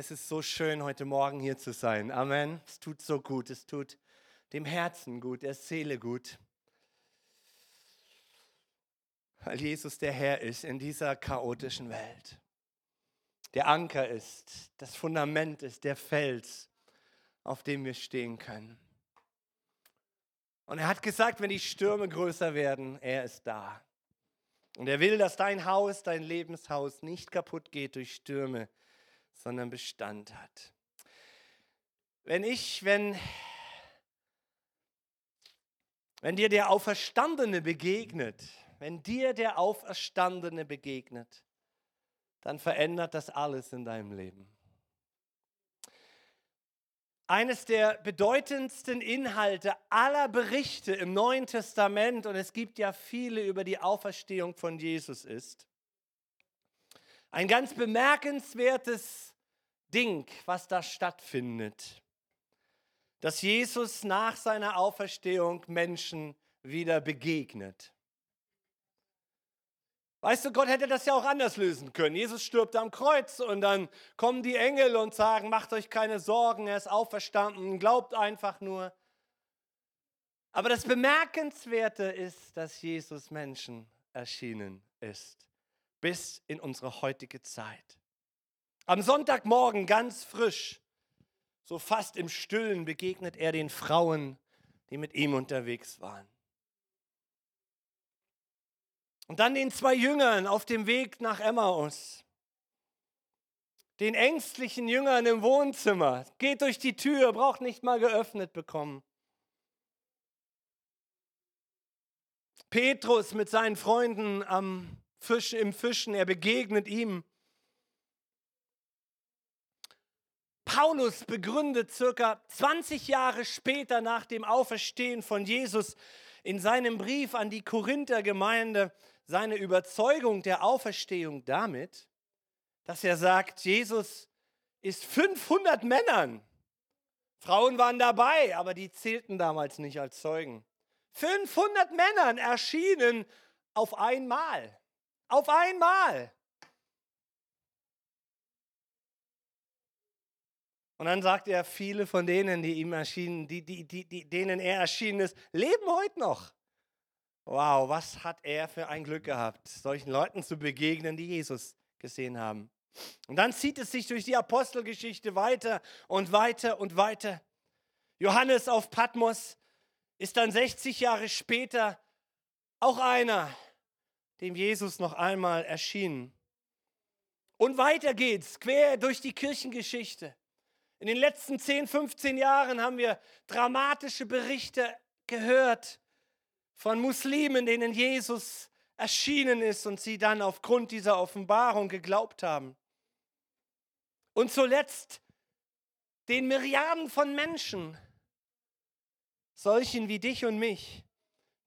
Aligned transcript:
Es 0.00 0.12
ist 0.12 0.28
so 0.28 0.42
schön, 0.42 0.84
heute 0.84 1.04
Morgen 1.04 1.40
hier 1.40 1.58
zu 1.58 1.72
sein. 1.72 2.12
Amen. 2.12 2.60
Es 2.68 2.78
tut 2.78 3.02
so 3.02 3.20
gut. 3.20 3.50
Es 3.50 3.66
tut 3.66 3.98
dem 4.52 4.64
Herzen 4.64 5.20
gut, 5.20 5.42
der 5.42 5.54
Seele 5.54 5.98
gut. 5.98 6.38
Weil 9.40 9.60
Jesus 9.60 9.98
der 9.98 10.12
Herr 10.12 10.40
ist 10.40 10.62
in 10.62 10.78
dieser 10.78 11.16
chaotischen 11.16 11.90
Welt. 11.90 12.38
Der 13.54 13.66
Anker 13.66 14.08
ist, 14.08 14.70
das 14.76 14.94
Fundament 14.94 15.64
ist, 15.64 15.82
der 15.82 15.96
Fels, 15.96 16.68
auf 17.42 17.64
dem 17.64 17.84
wir 17.84 17.94
stehen 17.94 18.38
können. 18.38 18.78
Und 20.66 20.78
er 20.78 20.86
hat 20.86 21.02
gesagt, 21.02 21.40
wenn 21.40 21.50
die 21.50 21.58
Stürme 21.58 22.08
größer 22.08 22.54
werden, 22.54 23.02
er 23.02 23.24
ist 23.24 23.48
da. 23.48 23.82
Und 24.76 24.86
er 24.86 25.00
will, 25.00 25.18
dass 25.18 25.34
dein 25.34 25.64
Haus, 25.64 26.04
dein 26.04 26.22
Lebenshaus 26.22 27.02
nicht 27.02 27.32
kaputt 27.32 27.72
geht 27.72 27.96
durch 27.96 28.14
Stürme, 28.14 28.68
sondern 29.38 29.70
Bestand 29.70 30.34
hat. 30.34 30.72
Wenn 32.24 32.44
ich, 32.44 32.84
wenn, 32.84 33.18
wenn 36.20 36.36
dir 36.36 36.48
der 36.48 36.68
Auferstandene 36.70 37.62
begegnet, 37.62 38.42
wenn 38.80 39.02
dir 39.02 39.32
der 39.32 39.58
Auferstandene 39.58 40.64
begegnet, 40.64 41.44
dann 42.42 42.58
verändert 42.58 43.14
das 43.14 43.30
alles 43.30 43.72
in 43.72 43.84
deinem 43.84 44.12
Leben. 44.12 44.48
Eines 47.26 47.64
der 47.64 47.98
bedeutendsten 47.98 49.00
Inhalte 49.00 49.74
aller 49.90 50.28
Berichte 50.28 50.94
im 50.94 51.12
Neuen 51.12 51.46
Testament, 51.46 52.26
und 52.26 52.36
es 52.36 52.52
gibt 52.52 52.78
ja 52.78 52.92
viele 52.92 53.44
über 53.44 53.64
die 53.64 53.78
Auferstehung 53.78 54.54
von 54.54 54.78
Jesus, 54.78 55.24
ist, 55.24 55.67
ein 57.30 57.48
ganz 57.48 57.74
bemerkenswertes 57.74 59.34
Ding, 59.92 60.26
was 60.44 60.66
da 60.68 60.82
stattfindet, 60.82 62.02
dass 63.20 63.42
Jesus 63.42 64.04
nach 64.04 64.36
seiner 64.36 64.76
Auferstehung 64.76 65.64
Menschen 65.66 66.34
wieder 66.62 67.00
begegnet. 67.00 67.92
Weißt 70.20 70.44
du, 70.44 70.52
Gott 70.52 70.68
hätte 70.68 70.88
das 70.88 71.06
ja 71.06 71.14
auch 71.14 71.24
anders 71.24 71.56
lösen 71.56 71.92
können. 71.92 72.16
Jesus 72.16 72.42
stirbt 72.42 72.74
am 72.74 72.90
Kreuz 72.90 73.38
und 73.38 73.60
dann 73.60 73.88
kommen 74.16 74.42
die 74.42 74.56
Engel 74.56 74.96
und 74.96 75.14
sagen, 75.14 75.48
macht 75.48 75.72
euch 75.72 75.90
keine 75.90 76.18
Sorgen, 76.18 76.66
er 76.66 76.76
ist 76.76 76.90
auferstanden, 76.90 77.78
glaubt 77.78 78.14
einfach 78.14 78.60
nur. 78.60 78.92
Aber 80.50 80.68
das 80.68 80.84
Bemerkenswerte 80.84 82.04
ist, 82.04 82.56
dass 82.56 82.82
Jesus 82.82 83.30
Menschen 83.30 83.88
erschienen 84.12 84.82
ist 84.98 85.48
bis 86.00 86.42
in 86.46 86.60
unsere 86.60 87.02
heutige 87.02 87.42
Zeit. 87.42 87.98
Am 88.86 89.02
Sonntagmorgen 89.02 89.86
ganz 89.86 90.24
frisch, 90.24 90.80
so 91.64 91.78
fast 91.78 92.16
im 92.16 92.28
Stillen, 92.28 92.84
begegnet 92.84 93.36
er 93.36 93.52
den 93.52 93.68
Frauen, 93.68 94.38
die 94.90 94.96
mit 94.96 95.14
ihm 95.14 95.34
unterwegs 95.34 96.00
waren. 96.00 96.26
Und 99.26 99.40
dann 99.40 99.54
den 99.54 99.70
zwei 99.70 99.94
Jüngern 99.94 100.46
auf 100.46 100.64
dem 100.64 100.86
Weg 100.86 101.20
nach 101.20 101.40
Emmaus. 101.40 102.24
Den 104.00 104.14
ängstlichen 104.14 104.88
Jüngern 104.88 105.26
im 105.26 105.42
Wohnzimmer. 105.42 106.24
Geht 106.38 106.62
durch 106.62 106.78
die 106.78 106.96
Tür, 106.96 107.32
braucht 107.34 107.60
nicht 107.60 107.82
mal 107.82 108.00
geöffnet 108.00 108.54
bekommen. 108.54 109.02
Petrus 112.70 113.34
mit 113.34 113.50
seinen 113.50 113.76
Freunden 113.76 114.42
am 114.42 114.96
Fisch, 115.18 115.52
im 115.52 115.72
Fischen, 115.72 116.14
er 116.14 116.24
begegnet 116.24 116.88
ihm. 116.88 117.24
Paulus 120.64 121.24
begründet 121.24 121.90
circa 121.90 122.42
20 122.48 123.08
Jahre 123.08 123.44
später 123.44 124.00
nach 124.00 124.26
dem 124.26 124.44
Auferstehen 124.44 125.22
von 125.22 125.44
Jesus 125.44 125.96
in 126.42 126.60
seinem 126.60 126.98
Brief 126.98 127.34
an 127.34 127.50
die 127.50 127.62
Korinther 127.62 128.22
Gemeinde 128.22 128.92
seine 129.24 129.56
Überzeugung 129.56 130.42
der 130.42 130.62
Auferstehung 130.62 131.44
damit, 131.44 132.08
dass 132.84 133.04
er 133.04 133.16
sagt, 133.16 133.64
Jesus 133.64 134.28
ist 134.80 135.04
500 135.04 135.84
Männern. 135.84 136.42
Frauen 137.38 137.78
waren 137.78 137.98
dabei, 137.98 138.56
aber 138.56 138.74
die 138.74 138.90
zählten 138.90 139.38
damals 139.38 139.78
nicht 139.78 140.00
als 140.00 140.20
Zeugen. 140.20 140.64
500 141.12 141.90
Männern 141.92 142.38
erschienen 142.38 143.26
auf 143.74 143.98
einmal. 143.98 144.78
Auf 145.28 145.48
einmal. 145.48 146.32
Und 150.98 151.06
dann 151.06 151.22
sagt 151.22 151.46
er, 151.46 151.64
viele 151.64 152.06
von 152.06 152.26
denen, 152.26 152.60
die 152.60 152.74
ihm 152.74 152.92
erschienen, 152.92 153.46
die, 153.46 153.62
die, 153.62 153.84
die, 153.84 154.28
denen 154.28 154.58
er 154.58 154.80
erschienen 154.80 155.20
ist, 155.20 155.36
leben 155.52 155.86
heute 155.86 156.18
noch. 156.18 156.52
Wow, 157.44 157.88
was 157.88 158.24
hat 158.24 158.40
er 158.42 158.68
für 158.68 158.88
ein 158.88 159.04
Glück 159.04 159.24
gehabt, 159.24 159.66
solchen 159.68 160.10
Leuten 160.10 160.42
zu 160.42 160.58
begegnen, 160.58 161.16
die 161.16 161.26
Jesus 161.26 161.76
gesehen 161.98 162.36
haben. 162.36 162.68
Und 163.28 163.36
dann 163.36 163.52
zieht 163.52 163.78
es 163.78 163.92
sich 163.92 164.06
durch 164.08 164.24
die 164.24 164.36
Apostelgeschichte 164.36 165.34
weiter 165.34 165.80
und 166.08 166.32
weiter 166.32 166.80
und 166.80 166.96
weiter. 166.96 167.40
Johannes 168.18 168.68
auf 168.68 168.90
Patmos 168.90 169.56
ist 170.18 170.36
dann 170.36 170.50
60 170.50 170.98
Jahre 170.98 171.28
später 171.28 171.98
auch 172.80 172.98
einer, 172.98 173.48
dem 174.40 174.54
Jesus 174.54 174.98
noch 174.98 175.12
einmal 175.14 175.64
erschien. 175.64 176.32
Und 177.56 177.76
weiter 177.76 178.14
geht's, 178.14 178.60
quer 178.60 178.96
durch 178.96 179.20
die 179.20 179.32
Kirchengeschichte. 179.32 180.34
In 181.00 181.06
den 181.06 181.16
letzten 181.16 181.58
10, 181.58 181.86
15 181.86 182.38
Jahren 182.38 182.80
haben 182.80 182.98
wir 182.98 183.20
dramatische 183.46 184.26
Berichte 184.26 184.96
gehört 185.26 186.00
von 186.74 187.00
Muslimen, 187.00 187.66
denen 187.66 187.92
Jesus 187.92 188.70
erschienen 188.96 189.62
ist 189.62 189.86
und 189.86 190.00
sie 190.00 190.18
dann 190.18 190.42
aufgrund 190.42 190.90
dieser 190.90 191.18
Offenbarung 191.18 191.88
geglaubt 191.88 192.42
haben. 192.42 192.76
Und 194.32 194.52
zuletzt 194.52 195.20
den 196.28 196.46
Milliarden 196.46 197.08
von 197.08 197.34
Menschen, 197.34 197.96
solchen 199.54 200.08
wie 200.08 200.18
dich 200.18 200.44
und 200.44 200.58
mich, 200.58 201.04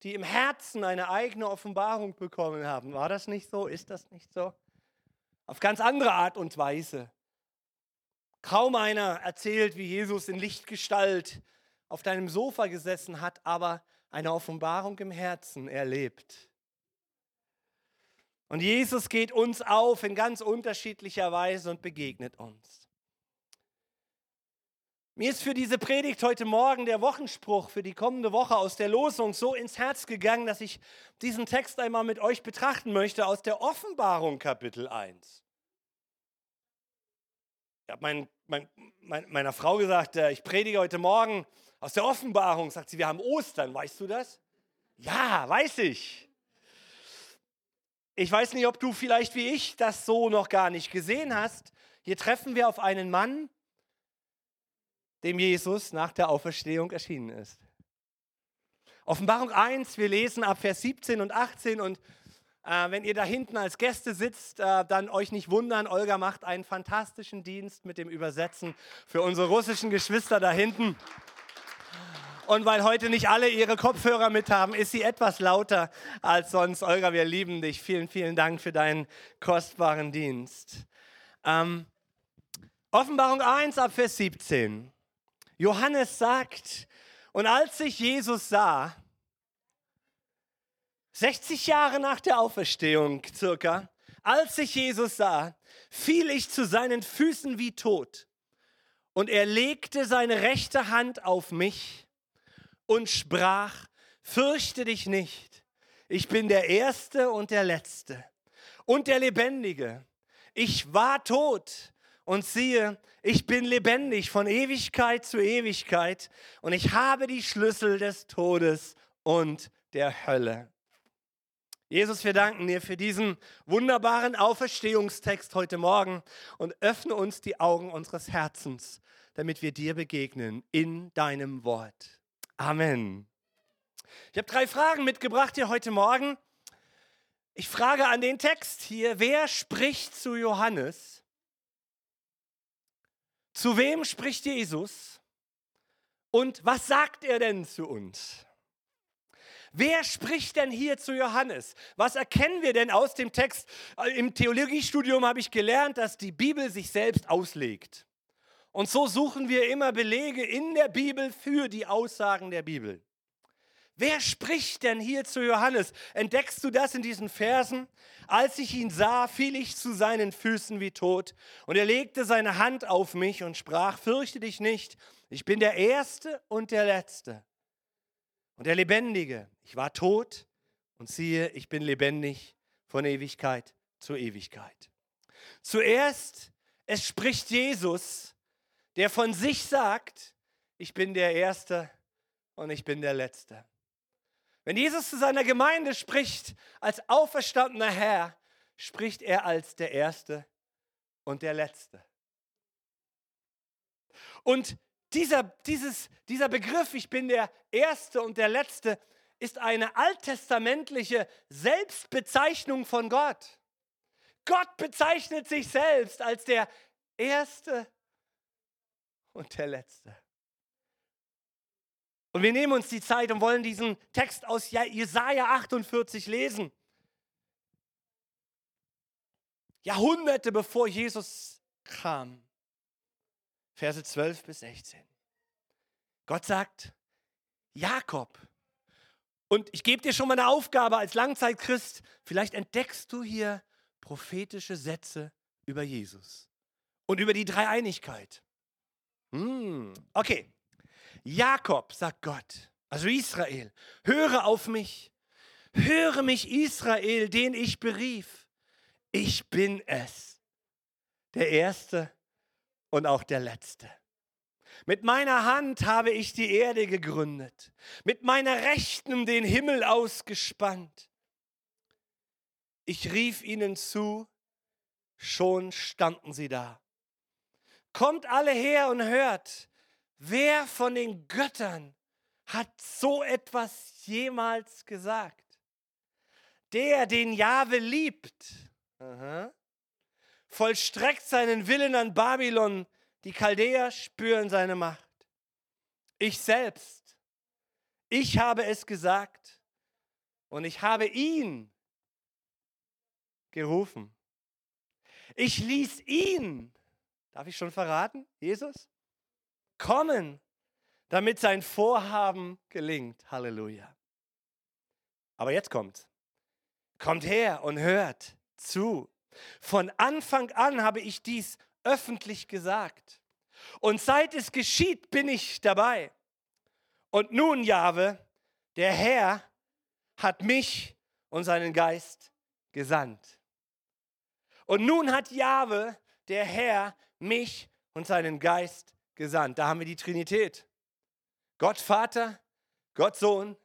die 0.03 0.13
im 0.13 0.23
Herzen 0.23 0.83
eine 0.83 1.09
eigene 1.09 1.49
Offenbarung 1.49 2.15
bekommen 2.15 2.65
haben. 2.65 2.93
War 2.93 3.09
das 3.09 3.27
nicht 3.27 3.49
so? 3.49 3.67
Ist 3.67 3.89
das 3.89 4.09
nicht 4.11 4.33
so? 4.33 4.53
Auf 5.45 5.59
ganz 5.59 5.79
andere 5.79 6.11
Art 6.13 6.37
und 6.37 6.57
Weise. 6.57 7.11
Kaum 8.41 8.75
einer 8.75 9.19
erzählt, 9.23 9.75
wie 9.75 9.85
Jesus 9.85 10.27
in 10.27 10.39
Lichtgestalt 10.39 11.41
auf 11.89 12.01
deinem 12.01 12.29
Sofa 12.29 12.67
gesessen 12.67 13.21
hat, 13.21 13.39
aber 13.43 13.83
eine 14.09 14.33
Offenbarung 14.33 14.97
im 14.99 15.11
Herzen 15.11 15.67
erlebt. 15.67 16.49
Und 18.47 18.61
Jesus 18.61 19.07
geht 19.07 19.31
uns 19.31 19.61
auf 19.61 20.03
in 20.03 20.15
ganz 20.15 20.41
unterschiedlicher 20.41 21.31
Weise 21.31 21.69
und 21.69 21.81
begegnet 21.81 22.37
uns. 22.37 22.80
Mir 25.15 25.29
ist 25.29 25.43
für 25.43 25.53
diese 25.53 25.77
Predigt 25.77 26.23
heute 26.23 26.45
Morgen 26.45 26.85
der 26.85 27.01
Wochenspruch 27.01 27.69
für 27.69 27.83
die 27.83 27.93
kommende 27.93 28.31
Woche 28.31 28.55
aus 28.55 28.77
der 28.77 28.87
Losung 28.87 29.33
so 29.33 29.53
ins 29.53 29.77
Herz 29.77 30.05
gegangen, 30.05 30.45
dass 30.45 30.61
ich 30.61 30.79
diesen 31.21 31.45
Text 31.45 31.81
einmal 31.81 32.05
mit 32.05 32.19
euch 32.19 32.43
betrachten 32.43 32.93
möchte 32.93 33.25
aus 33.27 33.41
der 33.41 33.59
Offenbarung 33.61 34.39
Kapitel 34.39 34.87
1. 34.87 35.43
Ich 37.87 37.91
habe 37.91 38.01
mein, 38.01 38.29
mein, 38.47 38.69
mein, 39.01 39.29
meiner 39.29 39.51
Frau 39.51 39.75
gesagt, 39.77 40.15
äh, 40.15 40.31
ich 40.31 40.45
predige 40.45 40.79
heute 40.79 40.97
Morgen 40.97 41.45
aus 41.81 41.91
der 41.91 42.05
Offenbarung. 42.05 42.71
Sagt 42.71 42.89
sie, 42.89 42.97
wir 42.97 43.07
haben 43.07 43.19
Ostern, 43.19 43.73
weißt 43.73 43.99
du 43.99 44.07
das? 44.07 44.39
Ja, 44.95 45.43
weiß 45.49 45.79
ich. 45.79 46.29
Ich 48.15 48.31
weiß 48.31 48.53
nicht, 48.53 48.65
ob 48.65 48.79
du 48.79 48.93
vielleicht 48.93 49.35
wie 49.35 49.49
ich 49.49 49.75
das 49.75 50.05
so 50.05 50.29
noch 50.29 50.47
gar 50.47 50.69
nicht 50.69 50.89
gesehen 50.89 51.35
hast. 51.35 51.73
Hier 52.01 52.15
treffen 52.15 52.55
wir 52.55 52.69
auf 52.69 52.79
einen 52.79 53.09
Mann, 53.11 53.49
dem 55.23 55.39
Jesus 55.39 55.93
nach 55.93 56.11
der 56.11 56.29
Auferstehung 56.29 56.91
erschienen 56.91 57.29
ist. 57.29 57.59
Offenbarung 59.05 59.51
1, 59.51 59.97
wir 59.97 60.09
lesen 60.09 60.43
ab 60.43 60.59
Vers 60.59 60.81
17 60.81 61.21
und 61.21 61.31
18 61.31 61.81
und 61.81 61.99
äh, 62.63 62.91
wenn 62.91 63.03
ihr 63.03 63.15
da 63.15 63.23
hinten 63.23 63.57
als 63.57 63.77
Gäste 63.77 64.13
sitzt, 64.13 64.59
äh, 64.59 64.85
dann 64.85 65.09
euch 65.09 65.31
nicht 65.31 65.49
wundern, 65.49 65.87
Olga 65.87 66.17
macht 66.17 66.43
einen 66.43 66.63
fantastischen 66.63 67.43
Dienst 67.43 67.85
mit 67.85 67.97
dem 67.97 68.09
Übersetzen 68.09 68.75
für 69.07 69.21
unsere 69.23 69.47
russischen 69.47 69.89
Geschwister 69.89 70.39
da 70.39 70.51
hinten. 70.51 70.95
Und 72.45 72.65
weil 72.65 72.83
heute 72.83 73.09
nicht 73.09 73.29
alle 73.29 73.49
ihre 73.49 73.77
Kopfhörer 73.77 74.29
mit 74.29 74.49
haben, 74.49 74.73
ist 74.73 74.91
sie 74.91 75.01
etwas 75.01 75.39
lauter 75.39 75.89
als 76.21 76.51
sonst. 76.51 76.83
Olga, 76.83 77.13
wir 77.13 77.23
lieben 77.23 77.61
dich. 77.61 77.81
Vielen, 77.81 78.09
vielen 78.09 78.35
Dank 78.35 78.61
für 78.61 78.71
deinen 78.71 79.07
kostbaren 79.39 80.11
Dienst. 80.11 80.85
Ähm, 81.43 81.85
Offenbarung 82.91 83.41
1 83.41 83.77
ab 83.77 83.93
Vers 83.93 84.17
17. 84.17 84.90
Johannes 85.61 86.17
sagt, 86.17 86.87
und 87.33 87.45
als 87.45 87.79
ich 87.81 87.99
Jesus 87.99 88.49
sah, 88.49 88.95
60 91.11 91.67
Jahre 91.67 91.99
nach 91.99 92.19
der 92.19 92.39
Auferstehung 92.39 93.21
circa, 93.31 93.87
Als 94.23 94.57
ich 94.57 94.73
Jesus 94.73 95.17
sah, 95.17 95.55
fiel 95.91 96.31
ich 96.31 96.49
zu 96.49 96.65
seinen 96.65 97.03
Füßen 97.03 97.59
wie 97.59 97.75
tot. 97.75 98.27
Und 99.13 99.29
er 99.29 99.45
legte 99.45 100.05
seine 100.05 100.41
rechte 100.41 100.87
Hand 100.87 101.25
auf 101.25 101.51
mich 101.51 102.07
und 102.87 103.07
sprach, 103.07 103.85
fürchte 104.23 104.83
dich 104.83 105.05
nicht, 105.05 105.63
ich 106.07 106.27
bin 106.27 106.47
der 106.47 106.69
Erste 106.69 107.29
und 107.29 107.51
der 107.51 107.63
Letzte 107.63 108.25
und 108.85 109.05
der 109.05 109.19
Lebendige. 109.19 110.07
Ich 110.55 110.91
war 110.91 111.23
tot 111.23 111.93
und 112.23 112.45
siehe, 112.45 112.99
ich 113.21 113.45
bin 113.45 113.65
lebendig 113.65 114.31
von 114.31 114.47
Ewigkeit 114.47 115.25
zu 115.25 115.39
Ewigkeit 115.39 116.29
und 116.61 116.73
ich 116.73 116.91
habe 116.91 117.27
die 117.27 117.43
Schlüssel 117.43 117.99
des 117.99 118.27
Todes 118.27 118.95
und 119.23 119.69
der 119.93 120.25
Hölle. 120.25 120.69
Jesus, 121.87 122.23
wir 122.23 122.33
danken 122.33 122.67
dir 122.67 122.81
für 122.81 122.95
diesen 122.95 123.37
wunderbaren 123.65 124.35
Auferstehungstext 124.35 125.53
heute 125.55 125.77
Morgen 125.77 126.23
und 126.57 126.73
öffne 126.79 127.15
uns 127.15 127.41
die 127.41 127.59
Augen 127.59 127.91
unseres 127.91 128.29
Herzens, 128.29 129.01
damit 129.33 129.61
wir 129.61 129.73
dir 129.73 129.93
begegnen 129.93 130.63
in 130.71 131.13
deinem 131.13 131.63
Wort. 131.63 132.21
Amen. 132.57 133.27
Ich 134.31 134.37
habe 134.37 134.47
drei 134.47 134.67
Fragen 134.67 135.03
mitgebracht 135.03 135.55
hier 135.55 135.67
heute 135.67 135.91
Morgen. 135.91 136.37
Ich 137.53 137.67
frage 137.67 138.07
an 138.07 138.21
den 138.21 138.39
Text 138.39 138.81
hier, 138.81 139.19
wer 139.19 139.47
spricht 139.49 140.15
zu 140.15 140.35
Johannes? 140.35 141.20
Zu 143.53 143.77
wem 143.77 144.05
spricht 144.05 144.45
Jesus? 144.45 145.19
Und 146.31 146.63
was 146.63 146.87
sagt 146.87 147.23
er 147.23 147.39
denn 147.39 147.65
zu 147.65 147.87
uns? 147.87 148.45
Wer 149.73 150.03
spricht 150.03 150.57
denn 150.57 150.69
hier 150.69 150.97
zu 150.97 151.13
Johannes? 151.13 151.75
Was 151.95 152.15
erkennen 152.15 152.61
wir 152.61 152.73
denn 152.73 152.91
aus 152.91 153.15
dem 153.15 153.31
Text? 153.31 153.69
Im 154.15 154.33
Theologiestudium 154.33 155.25
habe 155.25 155.39
ich 155.39 155.49
gelernt, 155.49 155.97
dass 155.97 156.17
die 156.17 156.31
Bibel 156.31 156.69
sich 156.69 156.91
selbst 156.91 157.29
auslegt. 157.29 158.05
Und 158.73 158.89
so 158.89 159.07
suchen 159.07 159.49
wir 159.49 159.69
immer 159.69 159.91
Belege 159.91 160.43
in 160.43 160.73
der 160.75 160.89
Bibel 160.89 161.31
für 161.31 161.69
die 161.69 161.85
Aussagen 161.85 162.51
der 162.51 162.63
Bibel. 162.63 163.01
Wer 164.01 164.19
spricht 164.19 164.81
denn 164.81 164.99
hier 164.99 165.25
zu 165.25 165.45
Johannes? 165.45 165.93
Entdeckst 166.15 166.63
du 166.63 166.71
das 166.71 166.95
in 166.95 167.03
diesen 167.03 167.29
Versen? 167.29 167.87
Als 168.25 168.57
ich 168.57 168.73
ihn 168.73 168.89
sah, 168.89 169.27
fiel 169.27 169.55
ich 169.55 169.75
zu 169.75 169.93
seinen 169.93 170.31
Füßen 170.31 170.79
wie 170.79 170.89
tot, 170.89 171.35
und 171.67 171.75
er 171.75 171.85
legte 171.85 172.25
seine 172.25 172.57
Hand 172.57 172.87
auf 172.87 173.13
mich 173.13 173.43
und 173.43 173.57
sprach, 173.57 173.99
fürchte 173.99 174.39
dich 174.39 174.59
nicht, 174.59 174.97
ich 175.29 175.45
bin 175.45 175.59
der 175.59 175.75
Erste 175.75 176.41
und 176.47 176.71
der 176.71 176.85
Letzte 176.85 177.43
und 178.55 178.65
der 178.65 178.73
Lebendige. 178.73 179.47
Ich 179.61 179.75
war 179.75 179.93
tot 179.93 180.47
und 180.97 181.07
siehe, 181.07 181.49
ich 181.49 181.69
bin 181.69 181.83
lebendig 181.83 182.55
von 182.87 183.05
Ewigkeit 183.05 183.75
zu 183.99 184.15
Ewigkeit. 184.15 184.89
Zuerst, 185.61 186.51
es 186.87 187.05
spricht 187.05 187.51
Jesus, 187.51 188.33
der 188.95 189.11
von 189.11 189.35
sich 189.35 189.61
sagt, 189.61 190.33
ich 190.79 190.95
bin 190.95 191.13
der 191.13 191.35
Erste 191.35 191.91
und 192.55 192.71
ich 192.71 192.83
bin 192.83 193.01
der 193.01 193.13
Letzte. 193.13 193.63
Wenn 194.63 194.77
Jesus 194.77 195.09
zu 195.09 195.17
seiner 195.17 195.43
Gemeinde 195.43 195.95
spricht 195.95 196.55
als 196.79 197.07
auferstandener 197.09 197.89
Herr, 197.89 198.37
spricht 198.75 199.21
er 199.21 199.45
als 199.45 199.75
der 199.75 199.91
Erste 199.91 200.45
und 201.23 201.41
der 201.41 201.53
Letzte. 201.53 202.03
Und 204.43 204.77
dieser, 205.13 205.43
dieses, 205.65 206.09
dieser 206.27 206.49
Begriff, 206.49 206.93
ich 206.93 207.09
bin 207.09 207.27
der 207.27 207.51
Erste 207.71 208.21
und 208.21 208.37
der 208.37 208.49
Letzte, 208.49 208.99
ist 209.39 209.57
eine 209.57 209.95
alttestamentliche 209.95 211.27
Selbstbezeichnung 211.49 212.85
von 212.85 213.09
Gott. 213.09 213.59
Gott 214.45 214.77
bezeichnet 214.77 215.47
sich 215.47 215.67
selbst 215.67 216.21
als 216.21 216.43
der 216.45 216.67
Erste 217.17 217.87
und 219.33 219.57
der 219.57 219.67
Letzte. 219.67 220.20
Und 222.33 222.43
wir 222.43 222.53
nehmen 222.53 222.73
uns 222.73 222.87
die 222.87 223.01
Zeit 223.01 223.31
und 223.31 223.41
wollen 223.41 223.63
diesen 223.63 223.97
Text 224.13 224.45
aus 224.47 224.71
Jesaja 224.71 225.45
48 225.45 226.27
lesen. 226.27 226.71
Jahrhunderte 229.83 230.51
bevor 230.51 230.87
Jesus 230.87 231.61
kam. 231.83 232.41
Verse 233.73 234.01
12 234.01 234.43
bis 234.43 234.59
16. 234.59 234.99
Gott 236.25 236.45
sagt, 236.45 236.93
Jakob. 237.73 238.39
Und 239.47 239.69
ich 239.73 239.83
gebe 239.83 240.01
dir 240.01 240.13
schon 240.13 240.27
mal 240.27 240.39
eine 240.39 240.47
Aufgabe 240.47 240.97
als 240.97 241.13
Langzeitchrist. 241.13 242.01
Vielleicht 242.23 242.53
entdeckst 242.53 243.11
du 243.11 243.23
hier 243.23 243.61
prophetische 243.99 244.77
Sätze 244.77 245.33
über 245.65 245.83
Jesus 245.83 246.47
und 247.05 247.19
über 247.19 247.33
die 247.33 247.43
Dreieinigkeit. 247.43 248.43
Hm, 249.31 249.93
okay. 250.13 250.53
Jakob, 251.23 251.93
sagt 251.93 252.21
Gott, 252.21 252.71
also 252.89 253.07
Israel, 253.07 253.71
höre 254.03 254.45
auf 254.45 254.67
mich. 254.67 255.11
Höre 255.73 256.21
mich, 256.21 256.51
Israel, 256.51 257.29
den 257.29 257.53
ich 257.53 257.79
berief. 257.79 258.47
Ich 259.11 259.49
bin 259.49 259.81
es, 259.87 260.41
der 261.33 261.49
Erste 261.49 262.11
und 262.89 263.05
auch 263.05 263.23
der 263.23 263.39
Letzte. 263.39 263.89
Mit 264.85 265.03
meiner 265.03 265.45
Hand 265.45 265.85
habe 265.85 266.11
ich 266.11 266.33
die 266.33 266.53
Erde 266.53 266.87
gegründet, 266.87 267.71
mit 268.03 268.23
meiner 268.23 268.55
Rechten 268.63 269.25
den 269.25 269.43
Himmel 269.43 269.83
ausgespannt. 269.83 271.09
Ich 272.85 273.11
rief 273.13 273.43
ihnen 273.43 273.75
zu, 273.75 274.27
schon 275.15 275.71
standen 275.71 276.33
sie 276.33 276.49
da. 276.49 276.81
Kommt 277.93 278.25
alle 278.25 278.51
her 278.51 278.89
und 278.89 279.03
hört, 279.03 279.69
wer 280.21 280.67
von 280.67 280.95
den 280.95 281.27
Göttern 281.27 281.95
hat 282.45 282.69
so 282.79 283.23
etwas 283.23 284.05
jemals 284.05 284.85
gesagt? 284.85 285.59
Der, 286.73 287.05
den 287.05 287.33
Jahwe 287.33 287.79
liebt, 287.79 288.45
aha, 288.99 289.53
vollstreckt 290.47 291.23
seinen 291.23 291.67
Willen 291.67 291.95
an 291.95 292.13
Babylon. 292.13 292.85
Die 293.23 293.33
Chaldäer 293.33 293.91
spüren 293.91 294.49
seine 294.49 294.75
Macht. 294.75 295.09
Ich 296.17 296.39
selbst, 296.39 297.17
ich 298.09 298.37
habe 298.37 298.65
es 298.65 298.85
gesagt 298.85 299.59
und 300.49 300.65
ich 300.65 300.81
habe 300.81 301.07
ihn 301.07 301.71
gerufen. 303.49 304.15
Ich 305.35 305.57
ließ 305.57 306.01
ihn, 306.01 306.73
darf 307.31 307.47
ich 307.47 307.57
schon 307.57 307.71
verraten, 307.71 308.27
Jesus, 308.39 308.90
kommen, 309.81 310.39
damit 311.09 311.39
sein 311.39 311.61
Vorhaben 311.61 312.59
gelingt. 312.69 313.29
Halleluja. 313.29 313.93
Aber 315.37 315.51
jetzt 315.51 315.69
kommt. 315.69 316.07
Kommt 316.99 317.25
her 317.25 317.63
und 317.63 317.79
hört 317.79 318.37
zu. 318.57 319.09
Von 319.59 319.91
Anfang 319.97 320.51
an 320.51 320.83
habe 320.83 321.01
ich 321.01 321.23
dies 321.23 321.57
öffentlich 321.83 322.47
gesagt. 322.47 323.21
Und 323.79 323.99
seit 323.99 324.35
es 324.35 324.51
geschieht, 324.51 325.09
bin 325.09 325.27
ich 325.27 325.61
dabei. 325.61 326.11
Und 327.09 327.31
nun, 327.31 327.63
Jahwe, 327.63 328.23
der 328.75 328.93
Herr 328.93 329.43
hat 330.17 330.43
mich 330.43 330.95
und 331.29 331.43
seinen 331.43 331.73
Geist 331.73 332.31
gesandt. 332.71 333.39
Und 334.67 334.85
nun 334.85 335.11
hat 335.11 335.31
Jahwe, 335.31 335.97
der 336.27 336.45
Herr, 336.45 336.95
mich 337.19 337.69
und 337.93 338.05
seinen 338.05 338.39
Geist 338.39 338.95
gesandt. 339.21 339.59
Da 339.59 339.67
haben 339.67 339.79
wir 339.79 339.85
die 339.85 339.95
Trinität. 339.95 340.65
Gott 341.59 341.77
Vater, 341.77 342.39
Gott 342.95 343.15
Sohn, 343.15 343.55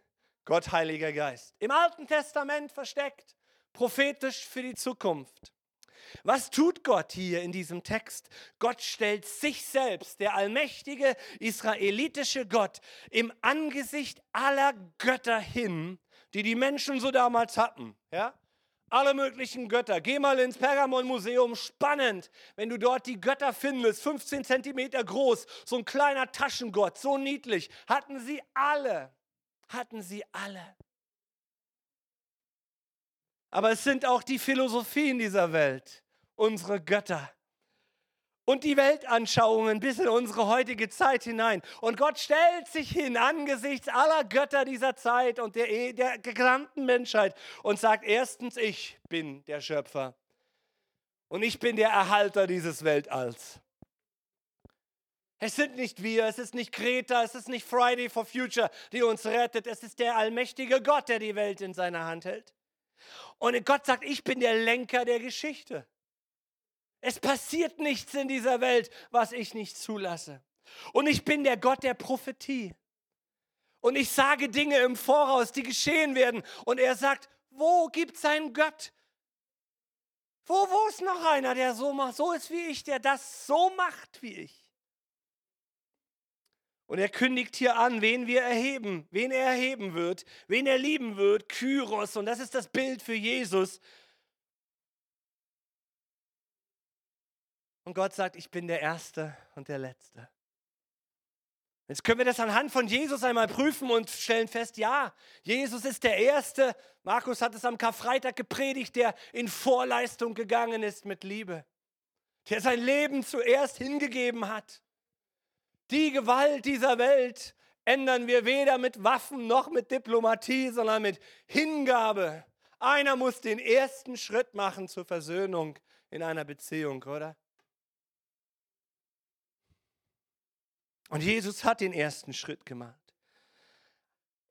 Gott 0.44 0.70
Heiliger 0.70 1.12
Geist. 1.12 1.54
Im 1.58 1.70
Alten 1.70 2.06
Testament 2.06 2.70
versteckt, 2.70 3.34
prophetisch 3.72 4.46
für 4.46 4.60
die 4.60 4.74
Zukunft. 4.74 5.54
Was 6.24 6.50
tut 6.50 6.84
Gott 6.84 7.12
hier 7.12 7.42
in 7.42 7.52
diesem 7.52 7.82
Text? 7.82 8.28
Gott 8.58 8.82
stellt 8.82 9.24
sich 9.24 9.64
selbst, 9.64 10.20
der 10.20 10.34
allmächtige 10.34 11.16
israelitische 11.40 12.46
Gott, 12.46 12.80
im 13.10 13.32
Angesicht 13.40 14.22
aller 14.32 14.74
Götter 14.98 15.40
hin, 15.40 15.98
die 16.34 16.42
die 16.42 16.54
Menschen 16.54 17.00
so 17.00 17.10
damals 17.10 17.56
hatten. 17.56 17.96
Ja? 18.12 18.38
Alle 18.96 19.12
möglichen 19.12 19.68
Götter. 19.68 20.00
Geh 20.00 20.18
mal 20.18 20.38
ins 20.38 20.56
Pergamon-Museum, 20.56 21.54
spannend, 21.54 22.30
wenn 22.54 22.70
du 22.70 22.78
dort 22.78 23.04
die 23.04 23.20
Götter 23.20 23.52
findest, 23.52 24.00
15 24.00 24.42
Zentimeter 24.42 25.04
groß, 25.04 25.46
so 25.66 25.76
ein 25.76 25.84
kleiner 25.84 26.32
Taschengott, 26.32 26.96
so 26.96 27.18
niedlich. 27.18 27.68
Hatten 27.86 28.18
sie 28.20 28.40
alle, 28.54 29.14
hatten 29.68 30.00
sie 30.00 30.24
alle. 30.32 30.74
Aber 33.50 33.70
es 33.70 33.84
sind 33.84 34.06
auch 34.06 34.22
die 34.22 34.38
Philosophien 34.38 35.18
dieser 35.18 35.52
Welt, 35.52 36.02
unsere 36.34 36.80
Götter. 36.80 37.35
Und 38.46 38.64
die 38.64 38.76
Weltanschauungen 38.76 39.80
bis 39.80 39.98
in 39.98 40.08
unsere 40.08 40.46
heutige 40.46 40.88
Zeit 40.88 41.24
hinein. 41.24 41.62
Und 41.80 41.96
Gott 41.96 42.18
stellt 42.18 42.68
sich 42.68 42.88
hin 42.88 43.16
angesichts 43.16 43.88
aller 43.88 44.22
Götter 44.24 44.64
dieser 44.64 44.94
Zeit 44.94 45.40
und 45.40 45.56
der, 45.56 45.92
der 45.92 46.18
gesamten 46.18 46.86
Menschheit 46.86 47.34
und 47.64 47.78
sagt 47.78 48.04
erstens, 48.04 48.56
ich 48.56 48.98
bin 49.08 49.44
der 49.46 49.60
Schöpfer. 49.60 50.14
Und 51.28 51.42
ich 51.42 51.58
bin 51.58 51.74
der 51.74 51.88
Erhalter 51.88 52.46
dieses 52.46 52.84
Weltalls. 52.84 53.60
Es 55.38 55.56
sind 55.56 55.76
nicht 55.76 56.02
wir, 56.02 56.24
es 56.26 56.38
ist 56.38 56.54
nicht 56.54 56.72
Greta, 56.72 57.22
es 57.22 57.34
ist 57.34 57.48
nicht 57.48 57.66
Friday 57.66 58.08
for 58.08 58.24
Future, 58.24 58.70
die 58.92 59.02
uns 59.02 59.26
rettet. 59.26 59.66
Es 59.66 59.82
ist 59.82 59.98
der 59.98 60.16
allmächtige 60.16 60.80
Gott, 60.80 61.08
der 61.08 61.18
die 61.18 61.34
Welt 61.34 61.60
in 61.60 61.74
seiner 61.74 62.04
Hand 62.06 62.24
hält. 62.24 62.54
Und 63.38 63.66
Gott 63.66 63.84
sagt, 63.84 64.04
ich 64.04 64.24
bin 64.24 64.40
der 64.40 64.54
Lenker 64.54 65.04
der 65.04 65.18
Geschichte. 65.20 65.86
Es 67.00 67.20
passiert 67.20 67.78
nichts 67.78 68.14
in 68.14 68.28
dieser 68.28 68.60
Welt, 68.60 68.90
was 69.10 69.32
ich 69.32 69.54
nicht 69.54 69.76
zulasse. 69.76 70.42
Und 70.92 71.06
ich 71.06 71.24
bin 71.24 71.44
der 71.44 71.56
Gott 71.56 71.82
der 71.82 71.94
Prophetie. 71.94 72.74
Und 73.80 73.96
ich 73.96 74.10
sage 74.10 74.48
Dinge 74.48 74.78
im 74.80 74.96
Voraus, 74.96 75.52
die 75.52 75.62
geschehen 75.62 76.14
werden. 76.14 76.42
Und 76.64 76.80
er 76.80 76.96
sagt, 76.96 77.28
wo 77.50 77.86
gibt 77.86 78.16
es 78.16 78.24
einen 78.24 78.52
Gott? 78.52 78.92
Wo, 80.46 80.54
wo 80.54 80.88
ist 80.88 81.00
noch 81.00 81.24
einer, 81.24 81.54
der 81.54 81.74
so 81.74 81.92
macht, 81.92 82.16
so 82.16 82.32
ist 82.32 82.50
wie 82.50 82.66
ich, 82.66 82.84
der 82.84 83.00
das 83.00 83.46
so 83.46 83.70
macht 83.70 84.22
wie 84.22 84.34
ich? 84.34 84.66
Und 86.86 86.98
er 86.98 87.08
kündigt 87.08 87.56
hier 87.56 87.76
an, 87.76 88.00
wen 88.00 88.28
wir 88.28 88.42
erheben, 88.42 89.08
wen 89.10 89.32
er 89.32 89.46
erheben 89.46 89.94
wird, 89.94 90.24
wen 90.46 90.66
er 90.66 90.78
lieben 90.78 91.16
wird, 91.16 91.48
Kyros. 91.48 92.16
Und 92.16 92.26
das 92.26 92.38
ist 92.38 92.54
das 92.54 92.68
Bild 92.68 93.02
für 93.02 93.14
Jesus. 93.14 93.80
Und 97.86 97.94
Gott 97.94 98.12
sagt, 98.12 98.34
ich 98.34 98.50
bin 98.50 98.66
der 98.66 98.82
Erste 98.82 99.36
und 99.54 99.68
der 99.68 99.78
Letzte. 99.78 100.28
Jetzt 101.86 102.02
können 102.02 102.18
wir 102.18 102.24
das 102.24 102.40
anhand 102.40 102.72
von 102.72 102.88
Jesus 102.88 103.22
einmal 103.22 103.46
prüfen 103.46 103.92
und 103.92 104.10
stellen 104.10 104.48
fest, 104.48 104.76
ja, 104.76 105.14
Jesus 105.44 105.84
ist 105.84 106.02
der 106.02 106.16
Erste. 106.16 106.74
Markus 107.04 107.40
hat 107.40 107.54
es 107.54 107.64
am 107.64 107.78
Karfreitag 107.78 108.34
gepredigt, 108.34 108.96
der 108.96 109.14
in 109.32 109.46
Vorleistung 109.46 110.34
gegangen 110.34 110.82
ist 110.82 111.04
mit 111.04 111.22
Liebe. 111.22 111.64
Der 112.50 112.60
sein 112.60 112.80
Leben 112.80 113.22
zuerst 113.22 113.78
hingegeben 113.78 114.48
hat. 114.48 114.82
Die 115.92 116.10
Gewalt 116.10 116.64
dieser 116.64 116.98
Welt 116.98 117.54
ändern 117.84 118.26
wir 118.26 118.44
weder 118.44 118.78
mit 118.78 119.04
Waffen 119.04 119.46
noch 119.46 119.70
mit 119.70 119.92
Diplomatie, 119.92 120.70
sondern 120.70 121.02
mit 121.02 121.20
Hingabe. 121.46 122.44
Einer 122.80 123.14
muss 123.14 123.40
den 123.40 123.60
ersten 123.60 124.16
Schritt 124.16 124.54
machen 124.54 124.88
zur 124.88 125.04
Versöhnung 125.04 125.78
in 126.10 126.24
einer 126.24 126.44
Beziehung, 126.44 127.00
oder? 127.04 127.36
Und 131.08 131.22
Jesus 131.22 131.64
hat 131.64 131.80
den 131.80 131.92
ersten 131.92 132.32
Schritt 132.32 132.66
gemacht. 132.66 132.94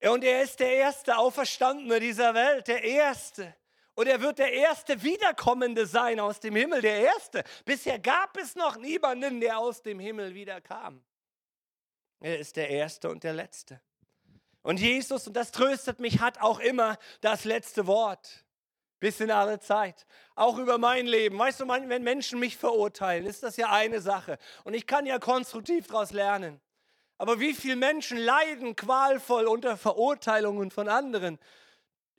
Und 0.01 0.23
er 0.23 0.43
ist 0.43 0.59
der 0.59 0.73
erste 0.73 1.17
Auferstandene 1.17 1.99
dieser 1.99 2.33
Welt, 2.33 2.67
der 2.67 2.83
erste. 2.83 3.55
Und 3.95 4.07
er 4.07 4.21
wird 4.21 4.39
der 4.39 4.51
erste 4.51 5.01
Wiederkommende 5.01 5.85
sein 5.85 6.19
aus 6.19 6.39
dem 6.39 6.55
Himmel, 6.55 6.81
der 6.81 6.99
erste. 6.99 7.43
Bisher 7.63 7.97
gab 7.97 8.37
es 8.37 8.55
noch 8.55 8.77
niemanden, 8.77 9.39
der 9.39 9.57
aus 9.57 9.81
dem 9.81 9.99
Himmel 9.99 10.33
wiederkam. 10.33 11.03
Er 12.19 12.39
ist 12.39 12.55
der 12.55 12.69
Erste 12.69 13.09
und 13.09 13.23
der 13.23 13.33
Letzte. 13.33 13.81
Und 14.61 14.79
Jesus, 14.79 15.27
und 15.27 15.33
das 15.33 15.51
tröstet 15.51 15.99
mich, 15.99 16.19
hat 16.19 16.41
auch 16.41 16.59
immer 16.59 16.97
das 17.21 17.45
letzte 17.45 17.87
Wort. 17.87 18.44
Bis 18.99 19.19
in 19.19 19.31
alle 19.31 19.59
Zeit. 19.59 20.05
Auch 20.35 20.57
über 20.57 20.77
mein 20.77 21.05
Leben. 21.05 21.37
Weißt 21.37 21.59
du, 21.59 21.67
wenn 21.67 22.03
Menschen 22.03 22.39
mich 22.39 22.57
verurteilen, 22.57 23.25
ist 23.25 23.43
das 23.43 23.57
ja 23.57 23.71
eine 23.71 24.01
Sache. 24.01 24.37
Und 24.63 24.73
ich 24.73 24.87
kann 24.87 25.05
ja 25.05 25.19
konstruktiv 25.19 25.87
daraus 25.87 26.11
lernen. 26.11 26.61
Aber 27.17 27.39
wie 27.39 27.53
viele 27.53 27.75
Menschen 27.75 28.17
leiden 28.17 28.75
qualvoll 28.75 29.45
unter 29.45 29.77
Verurteilungen 29.77 30.71
von 30.71 30.89
anderen? 30.89 31.39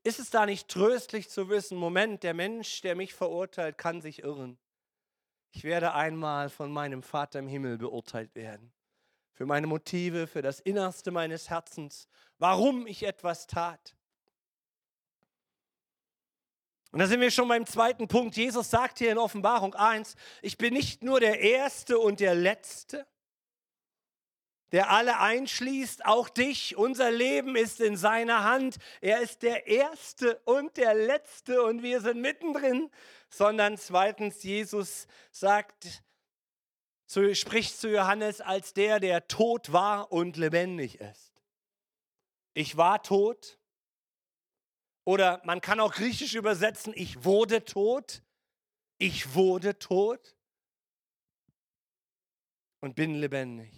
Ist 0.05 0.19
es 0.19 0.31
da 0.31 0.47
nicht 0.47 0.69
tröstlich 0.69 1.29
zu 1.29 1.49
wissen, 1.49 1.77
Moment, 1.77 2.23
der 2.23 2.35
Mensch, 2.35 2.81
der 2.83 2.95
mich 2.95 3.15
verurteilt, 3.15 3.77
kann 3.77 4.01
sich 4.01 4.23
irren. 4.23 4.59
Ich 5.51 5.65
werde 5.65 5.95
einmal 5.95 6.49
von 6.49 6.71
meinem 6.71 7.03
Vater 7.03 7.41
im 7.41 7.49
Himmel 7.49 7.79
beurteilt 7.79 8.35
werden 8.35 8.73
für 9.37 9.45
meine 9.45 9.67
Motive, 9.67 10.27
für 10.27 10.41
das 10.41 10.61
Innerste 10.61 11.11
meines 11.11 11.51
Herzens, 11.51 12.09
warum 12.39 12.87
ich 12.87 13.03
etwas 13.03 13.47
tat. 13.47 13.96
Und 16.97 17.01
da 17.01 17.09
sind 17.09 17.21
wir 17.21 17.31
schon 17.31 17.49
beim 17.49 17.67
zweiten 17.67 18.09
Punkt. 18.09 18.39
Jesus 18.39 18.71
sagt 18.71 19.01
hier 19.01 19.13
in 19.13 19.19
Offenbarung 19.19 19.75
1, 19.75 20.17
ich 20.41 20.57
bin 20.57 20.73
nicht 20.73 21.05
nur 21.05 21.21
der 21.21 21.41
Erste 21.41 21.99
und 21.99 22.21
der 22.21 22.35
Letzte, 22.35 23.07
der 24.73 24.89
alle 24.89 25.19
einschließt, 25.21 26.07
auch 26.07 26.31
dich. 26.31 26.75
Unser 26.79 27.11
Leben 27.11 27.55
ist 27.55 27.83
in 27.83 27.99
seiner 27.99 28.45
Hand. 28.45 28.79
Er 29.03 29.21
ist 29.21 29.43
der 29.43 29.67
Erste 29.67 30.41
und 30.47 30.79
der 30.79 30.95
Letzte 30.95 31.63
und 31.65 31.83
wir 31.83 32.01
sind 32.01 32.23
mittendrin. 32.23 32.91
Sondern 33.29 33.77
zweitens, 33.77 34.43
Jesus 34.43 35.07
sagt, 35.31 36.03
zu, 37.05 37.35
spricht 37.35 37.79
zu 37.79 37.91
Johannes 37.91 38.41
als 38.41 38.73
der, 38.73 39.01
der 39.01 39.29
tot 39.29 39.71
war 39.71 40.13
und 40.13 40.39
lebendig 40.39 40.99
ist. 40.99 41.43
Ich 42.55 42.79
war 42.79 43.03
tot. 43.03 43.59
Oder 45.07 45.41
man 45.45 45.63
kann 45.63 45.81
auch 45.81 45.95
griechisch 45.95 46.35
übersetzen, 46.35 46.93
ich 46.95 47.25
wurde 47.25 47.65
tot. 47.65 48.23
Ich 48.99 49.35
wurde 49.35 49.79
tot 49.79 50.37
und 52.81 52.95
bin 52.95 53.15
lebendig. 53.15 53.73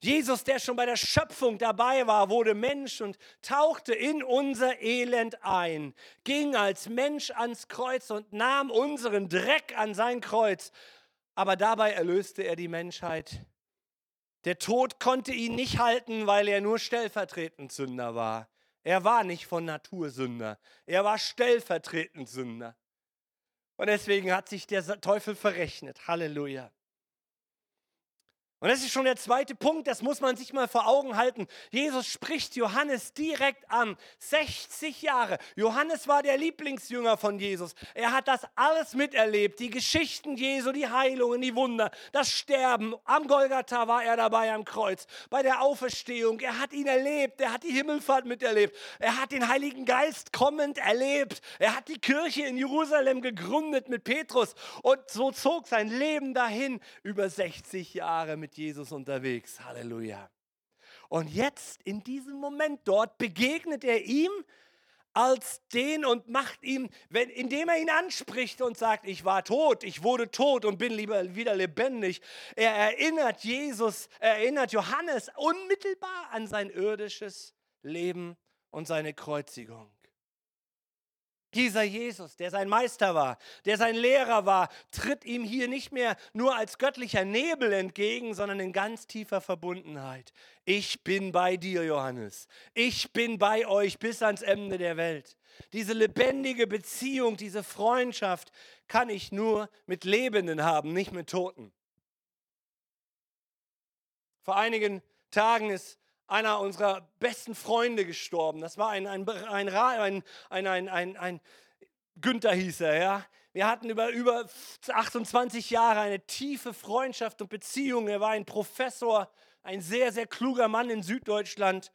Jesus, 0.00 0.44
der 0.44 0.58
schon 0.58 0.76
bei 0.76 0.86
der 0.86 0.96
Schöpfung 0.96 1.58
dabei 1.58 2.06
war, 2.06 2.30
wurde 2.30 2.54
Mensch 2.54 3.02
und 3.02 3.18
tauchte 3.42 3.94
in 3.94 4.22
unser 4.22 4.80
Elend 4.80 5.42
ein, 5.42 5.94
ging 6.24 6.56
als 6.56 6.88
Mensch 6.88 7.30
ans 7.30 7.68
Kreuz 7.68 8.10
und 8.10 8.32
nahm 8.32 8.70
unseren 8.70 9.28
Dreck 9.28 9.76
an 9.76 9.94
sein 9.94 10.22
Kreuz 10.22 10.72
aber 11.36 11.54
dabei 11.54 11.92
erlöste 11.92 12.42
er 12.42 12.56
die 12.56 12.66
Menschheit. 12.66 13.44
Der 14.44 14.58
Tod 14.58 14.98
konnte 14.98 15.32
ihn 15.32 15.54
nicht 15.54 15.78
halten, 15.78 16.26
weil 16.26 16.48
er 16.48 16.60
nur 16.60 16.78
stellvertretend 16.78 17.70
Sünder 17.70 18.14
war. 18.14 18.48
Er 18.86 19.02
war 19.02 19.24
nicht 19.24 19.48
von 19.48 19.64
Natur 19.64 20.10
Sünder, 20.10 20.60
er 20.86 21.02
war 21.02 21.18
stellvertretend 21.18 22.28
Sünder. 22.28 22.76
Und 23.74 23.88
deswegen 23.88 24.30
hat 24.30 24.48
sich 24.48 24.68
der 24.68 25.00
Teufel 25.00 25.34
verrechnet. 25.34 26.06
Halleluja. 26.06 26.70
Und 28.66 28.72
das 28.72 28.80
ist 28.80 28.90
schon 28.90 29.04
der 29.04 29.14
zweite 29.14 29.54
Punkt, 29.54 29.86
das 29.86 30.02
muss 30.02 30.20
man 30.20 30.36
sich 30.36 30.52
mal 30.52 30.66
vor 30.66 30.88
Augen 30.88 31.16
halten. 31.16 31.46
Jesus 31.70 32.08
spricht 32.08 32.56
Johannes 32.56 33.12
direkt 33.12 33.70
an. 33.70 33.96
60 34.18 35.02
Jahre. 35.02 35.38
Johannes 35.54 36.08
war 36.08 36.24
der 36.24 36.36
Lieblingsjünger 36.36 37.16
von 37.16 37.38
Jesus. 37.38 37.76
Er 37.94 38.10
hat 38.10 38.26
das 38.26 38.40
alles 38.56 38.94
miterlebt. 38.94 39.60
Die 39.60 39.70
Geschichten 39.70 40.34
Jesu, 40.34 40.72
die 40.72 40.88
Heilungen, 40.88 41.42
die 41.42 41.54
Wunder, 41.54 41.92
das 42.10 42.28
Sterben. 42.32 42.96
Am 43.04 43.28
Golgatha 43.28 43.86
war 43.86 44.02
er 44.02 44.16
dabei 44.16 44.52
am 44.52 44.64
Kreuz. 44.64 45.06
Bei 45.30 45.44
der 45.44 45.62
Auferstehung. 45.62 46.40
Er 46.40 46.58
hat 46.58 46.72
ihn 46.72 46.88
erlebt. 46.88 47.40
Er 47.40 47.52
hat 47.52 47.62
die 47.62 47.70
Himmelfahrt 47.70 48.24
miterlebt. 48.24 48.76
Er 48.98 49.22
hat 49.22 49.30
den 49.30 49.46
Heiligen 49.46 49.84
Geist 49.84 50.32
kommend 50.32 50.78
erlebt. 50.78 51.40
Er 51.60 51.76
hat 51.76 51.86
die 51.86 52.00
Kirche 52.00 52.42
in 52.42 52.56
Jerusalem 52.56 53.20
gegründet 53.20 53.88
mit 53.88 54.02
Petrus. 54.02 54.56
Und 54.82 55.08
so 55.08 55.30
zog 55.30 55.68
sein 55.68 55.86
Leben 55.86 56.34
dahin 56.34 56.80
über 57.04 57.30
60 57.30 57.94
Jahre 57.94 58.36
mit 58.36 58.55
Jesus 58.56 58.92
unterwegs. 58.92 59.60
Halleluja. 59.60 60.30
Und 61.08 61.28
jetzt 61.28 61.80
in 61.82 62.02
diesem 62.02 62.34
Moment 62.34 62.80
dort 62.84 63.18
begegnet 63.18 63.84
er 63.84 64.04
ihm 64.04 64.30
als 65.16 65.66
den 65.72 66.04
und 66.04 66.28
macht 66.28 66.62
ihm, 66.62 66.90
wenn, 67.08 67.30
indem 67.30 67.70
er 67.70 67.80
ihn 67.80 67.88
anspricht 67.88 68.60
und 68.60 68.76
sagt, 68.76 69.06
ich 69.06 69.24
war 69.24 69.44
tot, 69.44 69.82
ich 69.82 70.02
wurde 70.02 70.30
tot 70.30 70.66
und 70.66 70.76
bin 70.76 70.92
lieber 70.92 71.34
wieder 71.34 71.54
lebendig. 71.54 72.20
Er 72.54 72.72
erinnert 72.72 73.42
Jesus, 73.42 74.10
er 74.20 74.36
erinnert 74.38 74.72
Johannes 74.72 75.30
unmittelbar 75.36 76.28
an 76.32 76.46
sein 76.46 76.68
irdisches 76.68 77.54
Leben 77.80 78.36
und 78.70 78.86
seine 78.86 79.14
Kreuzigung. 79.14 79.95
Dieser 81.56 81.84
Jesus, 81.84 82.36
der 82.36 82.50
sein 82.50 82.68
Meister 82.68 83.14
war, 83.14 83.38
der 83.64 83.78
sein 83.78 83.94
Lehrer 83.94 84.44
war, 84.44 84.68
tritt 84.90 85.24
ihm 85.24 85.42
hier 85.42 85.68
nicht 85.68 85.90
mehr 85.90 86.18
nur 86.34 86.54
als 86.54 86.76
göttlicher 86.76 87.24
Nebel 87.24 87.72
entgegen, 87.72 88.34
sondern 88.34 88.60
in 88.60 88.74
ganz 88.74 89.06
tiefer 89.06 89.40
Verbundenheit. 89.40 90.34
Ich 90.66 91.02
bin 91.02 91.32
bei 91.32 91.56
dir, 91.56 91.82
Johannes. 91.82 92.46
Ich 92.74 93.10
bin 93.14 93.38
bei 93.38 93.66
euch 93.66 93.98
bis 93.98 94.22
ans 94.22 94.42
Ende 94.42 94.76
der 94.76 94.98
Welt. 94.98 95.38
Diese 95.72 95.94
lebendige 95.94 96.66
Beziehung, 96.66 97.38
diese 97.38 97.62
Freundschaft 97.62 98.52
kann 98.86 99.08
ich 99.08 99.32
nur 99.32 99.70
mit 99.86 100.04
Lebenden 100.04 100.62
haben, 100.62 100.92
nicht 100.92 101.12
mit 101.12 101.30
Toten. 101.30 101.72
Vor 104.42 104.56
einigen 104.56 105.02
Tagen 105.30 105.70
ist 105.70 105.98
einer 106.26 106.60
unserer 106.60 107.08
besten 107.18 107.54
Freunde 107.54 108.04
gestorben. 108.04 108.60
Das 108.60 108.78
war 108.78 108.90
ein, 108.90 109.06
ein, 109.06 109.28
ein, 109.28 109.68
ein, 109.68 110.22
ein, 110.50 110.88
ein, 110.88 111.16
ein 111.16 111.40
Günther 112.20 112.52
hieß 112.52 112.80
er, 112.80 112.96
ja. 112.96 113.26
Wir 113.52 113.66
hatten 113.66 113.88
über, 113.88 114.10
über 114.10 114.44
28 114.86 115.70
Jahre 115.70 116.00
eine 116.00 116.20
tiefe 116.26 116.74
Freundschaft 116.74 117.40
und 117.40 117.48
Beziehung. 117.48 118.06
Er 118.08 118.20
war 118.20 118.30
ein 118.30 118.44
Professor, 118.44 119.30
ein 119.62 119.80
sehr, 119.80 120.12
sehr 120.12 120.26
kluger 120.26 120.68
Mann 120.68 120.90
in 120.90 121.02
Süddeutschland. 121.02 121.90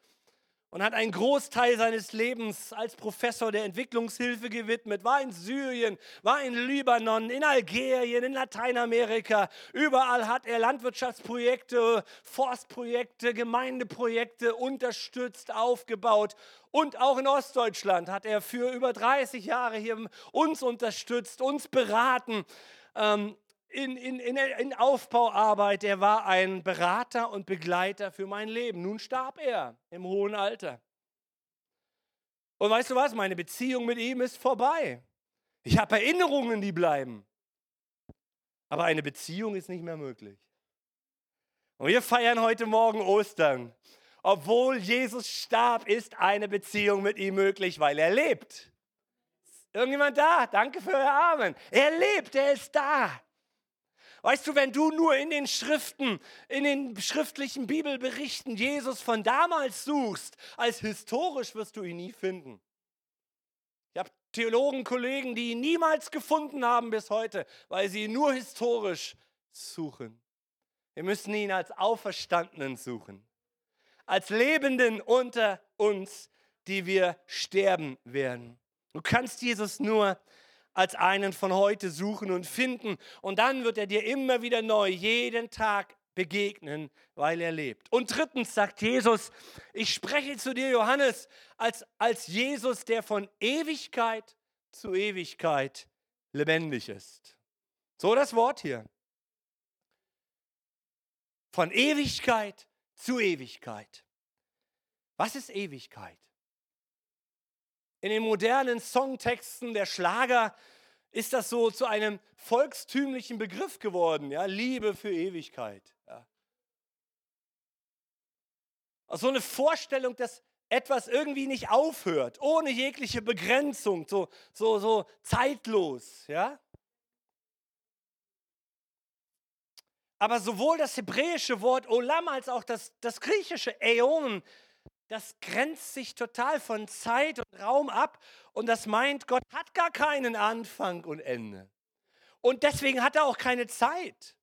Und 0.72 0.82
hat 0.82 0.94
einen 0.94 1.12
Großteil 1.12 1.78
seines 1.78 2.14
Lebens 2.14 2.72
als 2.72 2.96
Professor 2.96 3.52
der 3.52 3.66
Entwicklungshilfe 3.66 4.50
gewidmet, 4.50 5.04
war 5.04 5.22
in 5.22 5.34
Syrien, 5.34 5.98
war 6.24 6.42
in 6.42 6.54
Libanon, 6.54 7.30
in 7.30 7.44
Algerien, 7.44 8.24
in 8.24 8.32
Lateinamerika. 8.32 9.50
Überall 9.74 10.30
hat 10.30 10.46
er 10.46 10.60
Landwirtschaftsprojekte, 10.60 12.06
Forstprojekte, 12.24 13.34
Gemeindeprojekte 13.34 14.56
unterstützt, 14.56 15.54
aufgebaut. 15.54 16.36
Und 16.72 16.98
auch 17.02 17.18
in 17.18 17.28
Ostdeutschland 17.28 18.08
hat 18.08 18.26
er 18.26 18.40
für 18.42 18.72
über 18.72 18.94
30 18.94 19.44
Jahre 19.44 19.76
hier 19.76 19.98
uns 20.32 20.64
unterstützt, 20.64 21.42
uns 21.42 21.68
beraten. 21.68 22.46
Ähm, 22.96 23.36
in, 23.72 23.98
in, 23.98 24.20
in, 24.20 24.38
in 24.38 24.74
Aufbauarbeit, 24.74 25.84
er 25.84 26.00
war 26.00 26.26
ein 26.26 26.64
Berater 26.64 27.32
und 27.32 27.46
Begleiter 27.46 28.12
für 28.12 28.28
mein 28.28 28.50
Leben. 28.50 28.82
Nun 28.82 29.00
starb 29.00 29.40
er 29.40 29.78
im 29.90 30.04
hohen 30.04 30.36
Alter. 30.36 30.82
Und 32.58 32.70
weißt 32.70 32.92
du 32.92 32.96
was, 32.96 33.14
meine 33.14 33.36
Beziehung 33.36 33.86
mit 33.86 33.98
ihm 33.98 34.22
ist 34.22 34.38
vorbei. 34.38 35.04
Ich 35.64 35.78
habe 35.78 35.96
Erinnerungen, 35.96 36.62
die 36.62 36.72
bleiben. 36.72 37.26
Aber 38.70 38.84
eine 38.84 39.04
Beziehung 39.04 39.56
ist 39.56 39.70
nicht 39.70 39.84
mehr 39.84 39.98
möglich. 39.98 40.38
Und 41.78 41.88
wir 41.88 42.02
feiern 42.02 42.40
heute 42.40 42.66
Morgen 42.66 43.02
Ostern. 43.02 43.74
Obwohl 44.24 44.78
Jesus 44.78 45.28
starb, 45.28 45.88
ist 45.88 46.20
eine 46.20 46.48
Beziehung 46.48 47.02
mit 47.02 47.18
ihm 47.18 47.36
möglich, 47.36 47.80
weil 47.80 47.98
er 47.98 48.12
lebt. 48.12 48.72
Irgendjemand 49.74 50.18
da? 50.18 50.46
Danke 50.46 50.82
für 50.82 50.94
euer 50.94 51.34
Amen. 51.34 51.56
Er 51.72 51.98
lebt, 51.98 52.36
er 52.36 52.54
ist 52.54 52.76
da. 52.76 53.20
Weißt 54.22 54.46
du, 54.46 54.56
wenn 54.56 54.72
du 54.72 54.92
nur 54.92 55.16
in 55.16 55.32
den 55.32 55.48
Schriften, 55.48 56.20
in 56.48 56.64
den 56.64 57.00
schriftlichen 57.02 57.66
Bibelberichten 57.66 58.56
Jesus 58.56 59.02
von 59.02 59.24
damals 59.24 59.84
suchst, 59.84 60.38
als 60.58 60.80
historisch 60.80 61.56
wirst 61.56 61.76
du 61.76 61.84
ihn 61.84 61.98
nie 61.98 62.12
finden. 62.12 62.62
Ich 63.94 64.00
habe 64.00 64.12
Theologen, 64.32 64.84
Kollegen, 64.84 65.34
die 65.34 65.52
ihn 65.52 65.60
niemals 65.60 66.12
gefunden 66.12 66.64
haben 66.64 66.92
bis 66.92 67.10
heute, 67.10 67.48
weil 67.68 67.90
sie 67.90 68.04
ihn 68.04 68.14
nur 68.14 68.34
historisch 68.34 69.16
suchen. 69.52 70.22
Wir 70.94 71.04
müssen 71.04 71.34
ihn 71.34 71.52
als 71.52 71.72
Auferstandenen 71.72 72.78
suchen, 72.78 73.26
als 74.06 74.30
Lebenden 74.30 75.02
unter 75.02 75.62
uns, 75.78 76.30
die 76.68 76.86
wir 76.86 77.18
sterben 77.26 77.98
werden. 78.04 78.60
Du 78.94 79.02
kannst 79.02 79.42
Jesus 79.42 79.80
nur 79.80 80.20
als 80.74 80.96
einen 80.96 81.34
von 81.34 81.54
heute 81.54 81.92
suchen 81.92 82.32
und 82.32 82.46
finden. 82.46 82.98
Und 83.22 83.40
dann 83.40 83.64
wird 83.64 83.78
er 83.78 83.88
dir 83.88 84.04
immer 84.06 84.42
wieder 84.42 84.62
neu, 84.62 84.88
jeden 84.88 85.50
Tag 85.50 85.98
begegnen, 86.16 86.90
weil 87.16 87.42
er 87.42 87.52
lebt. 87.52 87.92
Und 87.92 88.16
drittens 88.16 88.54
sagt 88.54 88.82
Jesus, 88.82 89.32
ich 89.74 89.94
spreche 89.94 90.38
zu 90.38 90.54
dir, 90.54 90.70
Johannes, 90.70 91.28
als, 91.58 91.86
als 91.98 92.28
Jesus, 92.28 92.86
der 92.86 93.04
von 93.04 93.30
Ewigkeit 93.40 94.38
zu 94.72 94.94
Ewigkeit 94.94 95.88
lebendig 96.34 96.90
ist. 96.90 97.38
So 97.98 98.16
das 98.16 98.34
Wort 98.36 98.62
hier. 98.62 98.86
Von 101.54 101.72
Ewigkeit 101.72 102.68
zu 102.96 103.20
Ewigkeit. 103.20 104.06
Was 105.18 105.36
ist 105.36 105.50
Ewigkeit? 105.50 106.18
In 108.02 108.10
den 108.10 108.24
modernen 108.24 108.80
Songtexten 108.80 109.74
der 109.74 109.86
Schlager 109.86 110.56
ist 111.12 111.34
das 111.34 111.50
so 111.50 111.70
zu 111.70 111.86
einem 111.86 112.20
volkstümlichen 112.36 113.38
Begriff 113.38 113.80
geworden, 113.80 114.32
ja, 114.32 114.46
Liebe 114.46 114.96
für 114.96 115.12
Ewigkeit. 115.12 115.84
Ja. 116.08 116.26
So 119.10 119.30
eine 119.30 119.42
Vorstellung, 119.42 120.16
dass 120.16 120.42
etwas 120.70 121.08
irgendwie 121.08 121.48
nicht 121.48 121.70
aufhört, 121.70 122.42
ohne 122.42 122.72
jegliche 122.72 123.22
Begrenzung, 123.22 124.08
so, 124.08 124.30
so, 124.54 124.80
so 124.80 125.06
zeitlos, 125.22 126.26
ja. 126.28 126.60
Aber 130.18 130.40
sowohl 130.40 130.78
das 130.78 130.96
hebräische 130.96 131.62
Wort 131.62 131.90
Olam 131.90 132.28
als 132.28 132.48
auch 132.48 132.64
das, 132.64 132.94
das 133.02 133.20
griechische 133.20 133.80
Äon 133.82 134.42
das 135.12 135.36
grenzt 135.42 135.94
sich 135.94 136.16
total 136.16 136.62
von 136.62 136.88
Zeit 136.88 137.40
und 137.40 137.60
Raum 137.60 137.90
ab 137.90 138.18
und 138.54 138.66
das 138.68 138.86
meint, 138.86 139.28
Gott 139.28 139.44
hat 139.52 139.74
gar 139.74 139.92
keinen 139.92 140.38
Anfang 140.38 141.04
und 141.04 141.20
Ende. 141.20 141.70
Und 142.40 142.64
deswegen 142.64 143.04
hat 143.04 143.18
er 143.18 143.26
auch 143.26 143.38
keine 143.38 143.68
Zeit. 143.68 144.38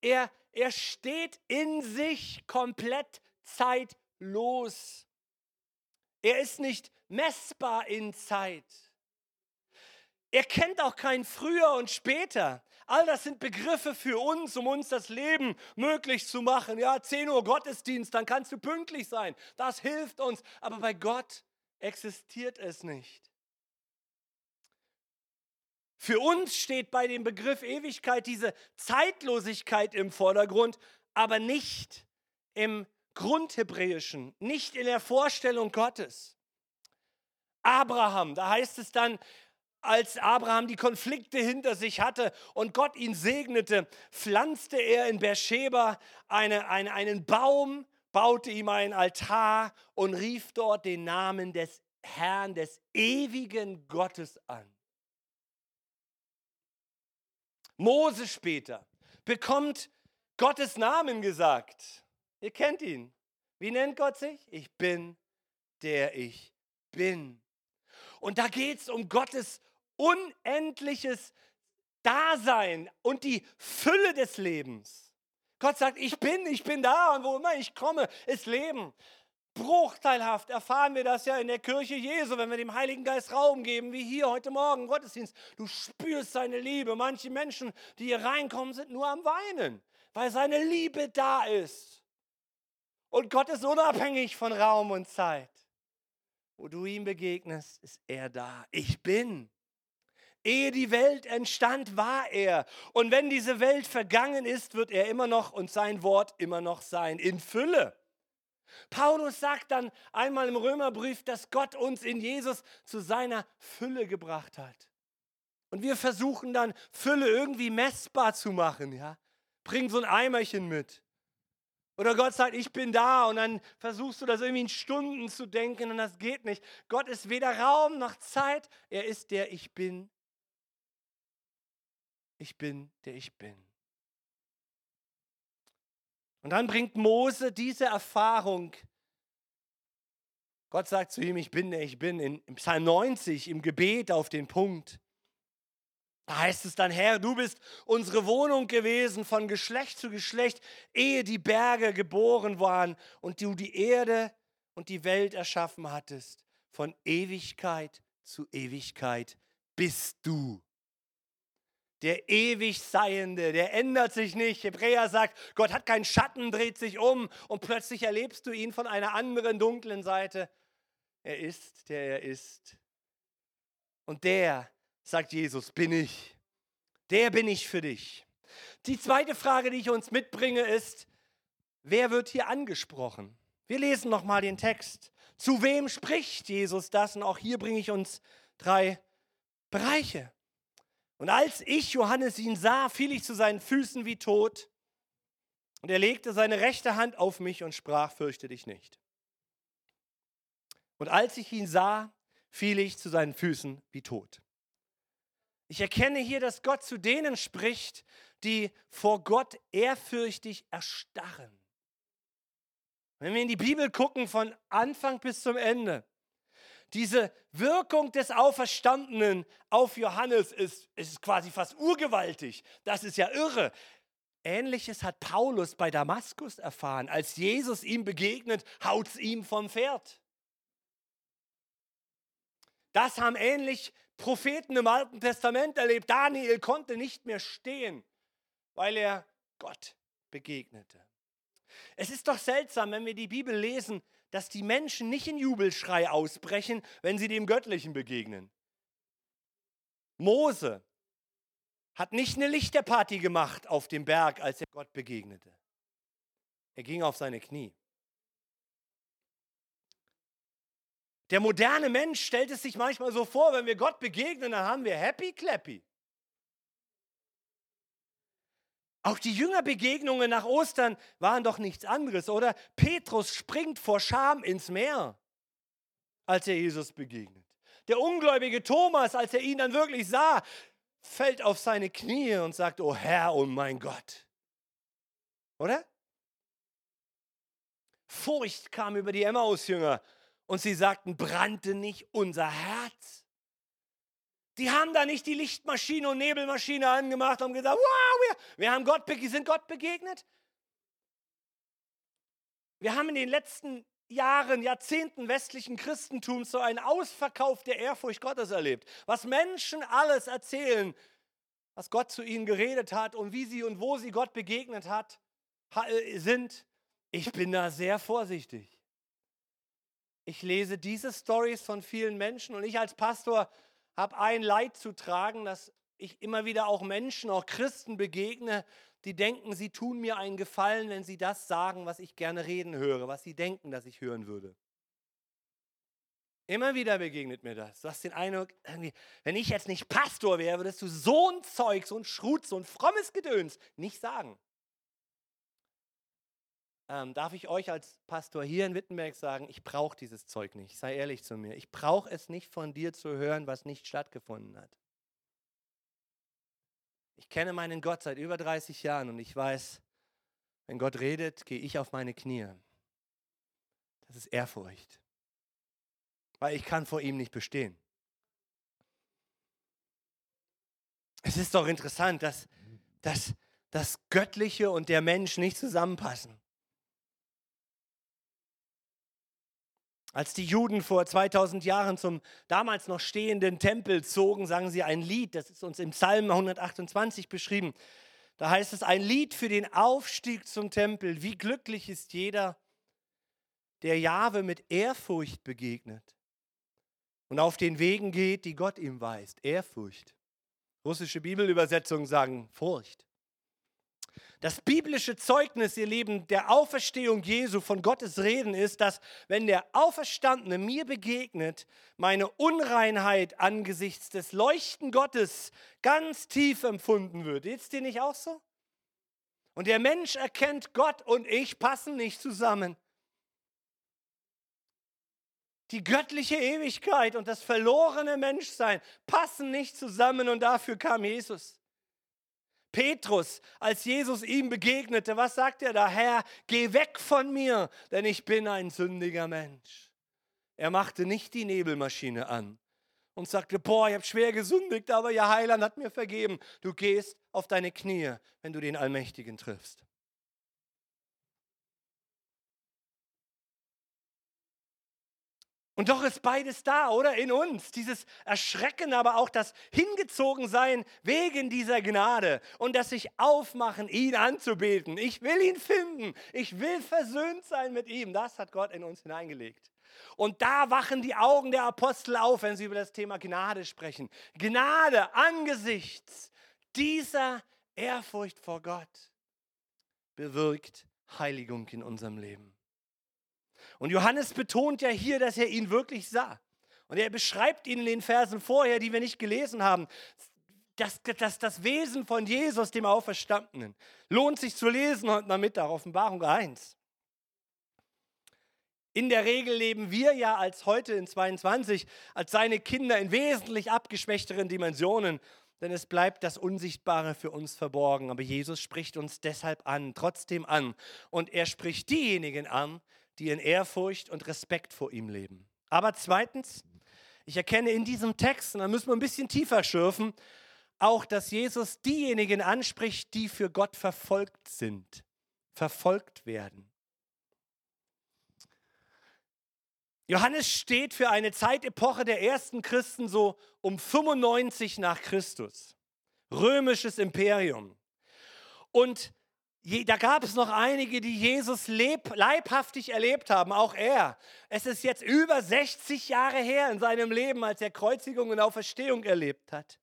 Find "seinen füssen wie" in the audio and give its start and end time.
193.34-194.16, 203.08-204.02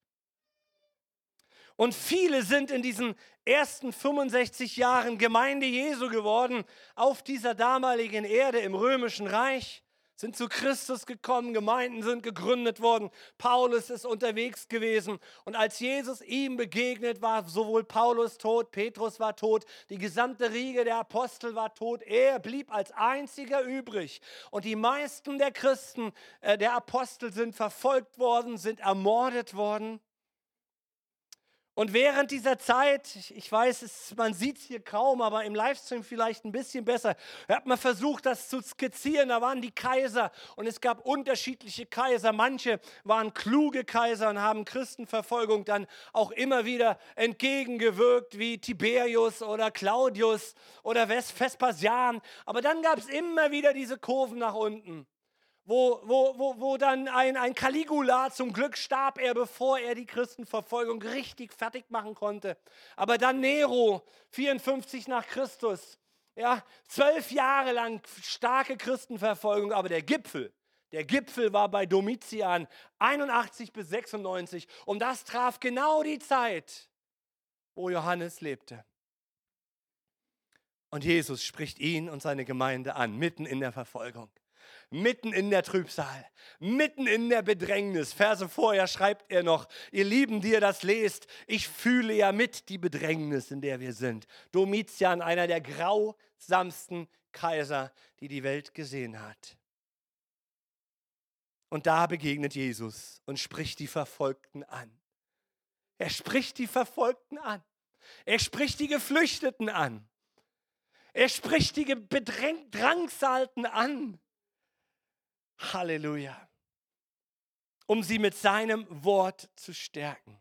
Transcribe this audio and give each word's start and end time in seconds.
Und 1.76 1.96
viele 1.96 2.44
sind 2.44 2.70
in 2.70 2.84
diesen 2.84 3.15
ersten 3.44 3.91
65 3.91 4.78
Jahren 4.78 5.17
Gemeinde 5.17 5.65
Jesu 5.65 6.10
geworden 6.10 6.63
auf 6.94 7.24
dieser 7.24 7.56
damaligen 7.56 8.24
Erde 8.24 8.60
im 8.60 8.76
römischen 8.76 9.26
Reich 9.26 9.82
sind 10.15 10.36
zu 10.36 10.47
Christus 10.47 11.06
gekommen, 11.06 11.54
Gemeinden 11.54 12.04
sind 12.04 12.24
gegründet 12.24 12.82
worden, 12.82 13.10
Paulus 13.38 13.89
ist 13.89 14.06
unterwegs 14.06 14.67
gewesen. 14.67 15.19
Und 15.45 15.56
als 15.56 15.80
Jesus 15.80 16.21
ihm 16.21 16.58
begegnet 16.58 17.21
war, 17.21 17.47
sowohl 17.47 17.84
Paulus 17.84 18.38
tot, 18.38 18.71
Petrus 18.71 19.19
war 19.19 19.36
tot, 19.36 19.65
die 19.89 19.97
gesamte 19.97 20.52
Riege 20.52 20.84
der 20.84 20.97
Apostel 20.97 21.56
war 21.56 21.74
tot, 21.74 22.04
er 22.04 22.39
blieb 22.39 22.74
als 22.74 22.91
einziger 22.91 23.62
übrig. 23.62 24.21
Und 24.52 24.65
die 24.65 24.76
meisten 24.76 25.38
der 25.38 25.52
Christen, 25.52 26.12
äh, 26.41 26.58
der 26.58 26.74
Apostel 26.74 27.34
sind 27.34 27.56
verfolgt 27.56 28.19
worden, 28.19 28.58
sind 28.58 28.80
ermordet 28.80 29.56
worden. 29.56 30.00
Und 31.82 31.94
während 31.94 32.30
dieser 32.30 32.60
Zeit, 32.60 33.10
ich 33.32 33.52
weiß, 33.52 33.82
es, 33.82 34.13
man 34.15 34.36
sieht 34.36 34.60
es 34.60 34.65
hier 34.65 34.82
kaum, 34.82 35.20
aber 35.20 35.46
im 35.46 35.56
Livestream 35.56 36.04
vielleicht 36.04 36.46
ein 36.46 36.52
bisschen 36.52 36.86
besser, 36.86 37.15
hat 37.50 37.65
man 37.65 37.80
versucht, 37.80 38.28
das 38.28 38.50
zu 38.50 38.62
skizzieren. 38.62 39.30
Da 39.30 39.41
waren 39.41 39.63
die 39.63 39.72
Kaiser 39.72 40.32
und 40.58 40.67
es 40.67 40.80
gab 40.80 41.04
unterschiedliche 41.04 41.88
Kaiser. 41.88 42.34
Manche 42.34 42.80
waren 43.04 43.34
kluge 43.34 43.84
Kaiser 43.84 44.30
und 44.30 44.39
haben 44.39 44.63
Christenverfolgung 44.63 45.65
dann 45.65 45.88
auch 46.13 46.30
immer 46.30 46.65
wieder 46.65 47.00
entgegengewirkt, 47.15 48.38
wie 48.38 48.60
Tiberius 48.60 49.41
oder 49.41 49.72
Claudius 49.72 50.54
oder 50.84 51.10
Vespasian. 51.10 52.22
Aber 52.46 52.62
dann 52.62 52.84
gab 52.84 53.00
es 53.00 53.08
immer 53.08 53.50
wieder 53.50 53.74
diese 53.74 53.98
Kurven 53.98 54.38
nach 54.38 54.54
unten 54.54 55.08
wo, 55.71 56.01
wo, 56.03 56.38
wo, 56.38 56.60
wo 56.60 56.77
dann 56.77 57.07
ein, 57.07 57.38
ein 57.38 57.55
Caligula, 57.55 58.29
zum 58.29 58.51
Glück 58.51 58.77
starb 58.77 59.17
er, 59.17 59.34
bevor 59.34 59.79
er 59.79 59.95
die 59.95 60.05
Christenverfolgung 60.05 61.01
richtig 61.01 61.53
fertig 61.53 61.89
machen 61.89 62.13
konnte. 62.13 62.57
Aber 62.97 63.17
dann 63.17 63.39
Nero, 63.39 64.05
54 64.31 65.07
nach 65.07 65.25
Christus. 65.25 65.97
Ja, 66.36 66.62
zwölf 66.89 67.31
Jahre 67.31 67.71
lang 67.71 68.01
starke 68.21 68.75
Christenverfolgung, 68.75 69.71
aber 69.71 69.88
der 69.88 70.01
Gipfel, 70.01 70.53
der 70.91 71.05
Gipfel 71.05 71.53
war 71.53 71.69
bei 71.69 71.86
Domitian 71.86 72.67
81 72.99 73.71
bis 73.71 73.88
96 73.88 74.67
und 74.86 74.99
das 74.99 75.23
traf 75.23 75.62
genau 75.62 76.03
die 76.03 76.19
Zeit, 76.19 76.89
wo 77.75 77.89
Johannes 77.89 78.41
lebte. 78.41 78.84
Und 80.89 81.05
Jesus 81.05 81.45
spricht 81.45 81.79
ihn 81.79 82.10
und 82.10 82.21
seine 82.21 82.43
Gemeinde 82.43 82.95
an, 82.95 83.15
mitten 83.15 83.45
in 83.45 83.62
der 83.62 83.71
Verfolgung 83.71 84.29
mitten 84.91 85.34
in 85.34 85.49
der 85.49 85.63
Trübsal, 85.63 86.27
mitten 86.60 87.08
in 87.08 87.30
der 87.30 87.41
Bedrängnis. 87.41 88.13
Verse 88.13 88.47
vorher 88.47 88.88
schreibt 88.88 89.32
er 89.32 89.41
noch, 89.41 89.67
ihr 89.91 90.04
Lieben, 90.04 90.41
die 90.41 90.51
ihr 90.51 90.62
das 90.62 90.84
lest, 90.84 91.27
ich 91.47 91.67
fühle 91.67 92.13
ja 92.13 92.32
mit 92.32 92.69
die 92.69 92.77
Bedrängnis, 92.77 93.51
in 93.51 93.62
der 93.62 93.80
wir 93.80 93.93
sind. 93.93 94.27
Domitian, 94.51 95.21
einer 95.21 95.47
der 95.47 95.62
grausamsten 95.62 97.08
Kaiser, 97.32 97.91
die 98.19 98.27
die 98.27 98.43
Welt 98.43 98.73
gesehen 98.73 99.21
hat. 99.21 99.58
Und 101.69 101.88
da 101.88 102.06
begegnet 102.06 102.54
Jesus 102.54 103.21
und 103.25 103.39
spricht 103.39 103.80
die 103.80 103.88
Verfolgten 103.88 104.63
an. 104.65 104.91
Er 105.97 106.10
spricht 106.10 106.58
die 106.58 106.67
Verfolgten 106.67 107.38
an. 107.38 107.63
Er 108.25 108.39
spricht 108.39 108.80
die 108.80 108.88
Geflüchteten 108.88 109.69
an. 109.69 110.06
Er 111.13 111.30
spricht 111.30 111.77
die 111.77 111.86
Bedrängsalten 111.86 113.65
an. 113.65 114.19
Halleluja. 115.62 116.50
Um 117.88 118.04
sie 118.04 118.19
mit 118.19 118.36
seinem 118.36 118.86
Wort 118.89 119.50
zu 119.56 119.74
stärken. 119.74 120.38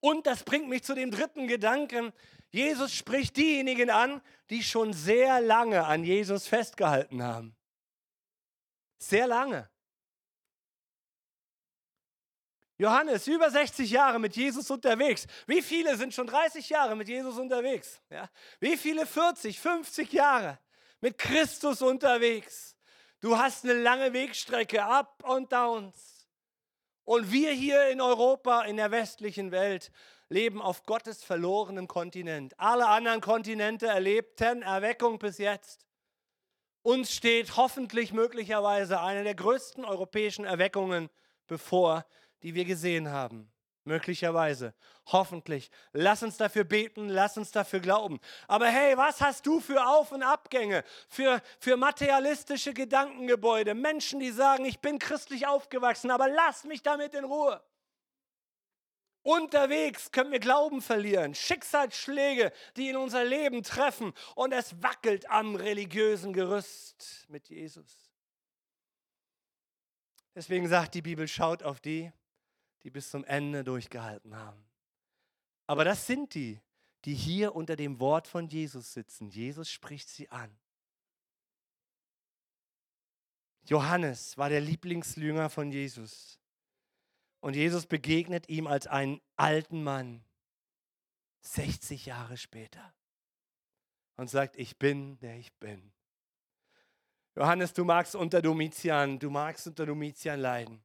Und 0.00 0.26
das 0.26 0.42
bringt 0.42 0.68
mich 0.68 0.82
zu 0.82 0.94
dem 0.94 1.10
dritten 1.10 1.46
Gedanken. 1.46 2.12
Jesus 2.50 2.92
spricht 2.92 3.36
diejenigen 3.36 3.88
an, 3.88 4.20
die 4.50 4.62
schon 4.62 4.92
sehr 4.92 5.40
lange 5.40 5.84
an 5.86 6.04
Jesus 6.04 6.46
festgehalten 6.46 7.22
haben. 7.22 7.56
Sehr 8.98 9.26
lange. 9.26 9.70
Johannes, 12.78 13.28
über 13.28 13.48
60 13.48 13.90
Jahre 13.90 14.18
mit 14.18 14.34
Jesus 14.34 14.68
unterwegs. 14.70 15.26
Wie 15.46 15.62
viele 15.62 15.96
sind 15.96 16.12
schon 16.12 16.26
30 16.26 16.68
Jahre 16.68 16.96
mit 16.96 17.08
Jesus 17.08 17.38
unterwegs? 17.38 18.00
Ja? 18.10 18.28
Wie 18.58 18.76
viele 18.76 19.06
40, 19.06 19.60
50 19.60 20.12
Jahre 20.12 20.58
mit 21.00 21.16
Christus 21.16 21.80
unterwegs? 21.80 22.76
Du 23.22 23.38
hast 23.38 23.62
eine 23.62 23.74
lange 23.74 24.12
Wegstrecke, 24.12 24.84
up 24.84 25.22
und 25.24 25.52
downs. 25.52 26.26
Und 27.04 27.30
wir 27.30 27.52
hier 27.52 27.88
in 27.88 28.00
Europa, 28.00 28.62
in 28.62 28.76
der 28.76 28.90
westlichen 28.90 29.52
Welt, 29.52 29.92
leben 30.28 30.60
auf 30.60 30.82
Gottes 30.82 31.22
verlorenem 31.22 31.86
Kontinent. 31.86 32.58
Alle 32.58 32.88
anderen 32.88 33.20
Kontinente 33.20 33.86
erlebten 33.86 34.62
Erweckung 34.62 35.20
bis 35.20 35.38
jetzt. 35.38 35.86
Uns 36.82 37.14
steht 37.14 37.56
hoffentlich 37.56 38.12
möglicherweise 38.12 39.00
eine 39.00 39.22
der 39.22 39.36
größten 39.36 39.84
europäischen 39.84 40.44
Erweckungen 40.44 41.08
bevor, 41.46 42.04
die 42.42 42.56
wir 42.56 42.64
gesehen 42.64 43.10
haben. 43.10 43.51
Möglicherweise, 43.84 44.74
hoffentlich. 45.06 45.70
Lass 45.92 46.22
uns 46.22 46.36
dafür 46.36 46.62
beten, 46.62 47.08
lass 47.08 47.36
uns 47.36 47.50
dafür 47.50 47.80
glauben. 47.80 48.20
Aber 48.46 48.68
hey, 48.68 48.96
was 48.96 49.20
hast 49.20 49.44
du 49.44 49.58
für 49.58 49.84
Auf- 49.84 50.12
und 50.12 50.22
Abgänge, 50.22 50.84
für, 51.08 51.42
für 51.58 51.76
materialistische 51.76 52.74
Gedankengebäude? 52.74 53.74
Menschen, 53.74 54.20
die 54.20 54.30
sagen, 54.30 54.64
ich 54.64 54.78
bin 54.78 55.00
christlich 55.00 55.48
aufgewachsen, 55.48 56.12
aber 56.12 56.28
lass 56.28 56.62
mich 56.62 56.82
damit 56.82 57.14
in 57.14 57.24
Ruhe. 57.24 57.60
Unterwegs 59.22 60.10
können 60.10 60.32
wir 60.32 60.40
Glauben 60.40 60.80
verlieren, 60.80 61.34
Schicksalsschläge, 61.34 62.52
die 62.76 62.88
in 62.88 62.96
unser 62.96 63.24
Leben 63.24 63.62
treffen 63.62 64.12
und 64.34 64.52
es 64.52 64.80
wackelt 64.82 65.28
am 65.30 65.54
religiösen 65.54 66.32
Gerüst 66.32 67.26
mit 67.28 67.48
Jesus. 67.48 68.10
Deswegen 70.34 70.68
sagt 70.68 70.94
die 70.94 71.02
Bibel, 71.02 71.28
schaut 71.28 71.62
auf 71.62 71.80
die, 71.80 72.12
die 72.84 72.90
bis 72.90 73.10
zum 73.10 73.24
Ende 73.24 73.64
durchgehalten 73.64 74.36
haben. 74.36 74.64
Aber 75.66 75.84
das 75.84 76.06
sind 76.06 76.34
die, 76.34 76.60
die 77.04 77.14
hier 77.14 77.54
unter 77.54 77.76
dem 77.76 78.00
Wort 78.00 78.28
von 78.28 78.48
Jesus 78.48 78.92
sitzen. 78.92 79.28
Jesus 79.28 79.70
spricht 79.70 80.08
sie 80.08 80.30
an. 80.30 80.56
Johannes 83.64 84.36
war 84.36 84.48
der 84.48 84.60
Lieblingsjünger 84.60 85.48
von 85.48 85.70
Jesus. 85.70 86.38
Und 87.40 87.56
Jesus 87.56 87.86
begegnet 87.86 88.48
ihm 88.48 88.66
als 88.66 88.86
einen 88.86 89.20
alten 89.36 89.82
Mann, 89.82 90.24
60 91.40 92.06
Jahre 92.06 92.36
später, 92.36 92.94
und 94.16 94.30
sagt, 94.30 94.56
ich 94.56 94.78
bin, 94.78 95.18
der 95.18 95.36
ich 95.36 95.52
bin. 95.54 95.92
Johannes, 97.34 97.72
du 97.72 97.84
magst 97.84 98.14
unter 98.14 98.42
Domitian, 98.42 99.18
du 99.18 99.30
magst 99.30 99.66
unter 99.66 99.86
Domitian 99.86 100.38
leiden. 100.38 100.84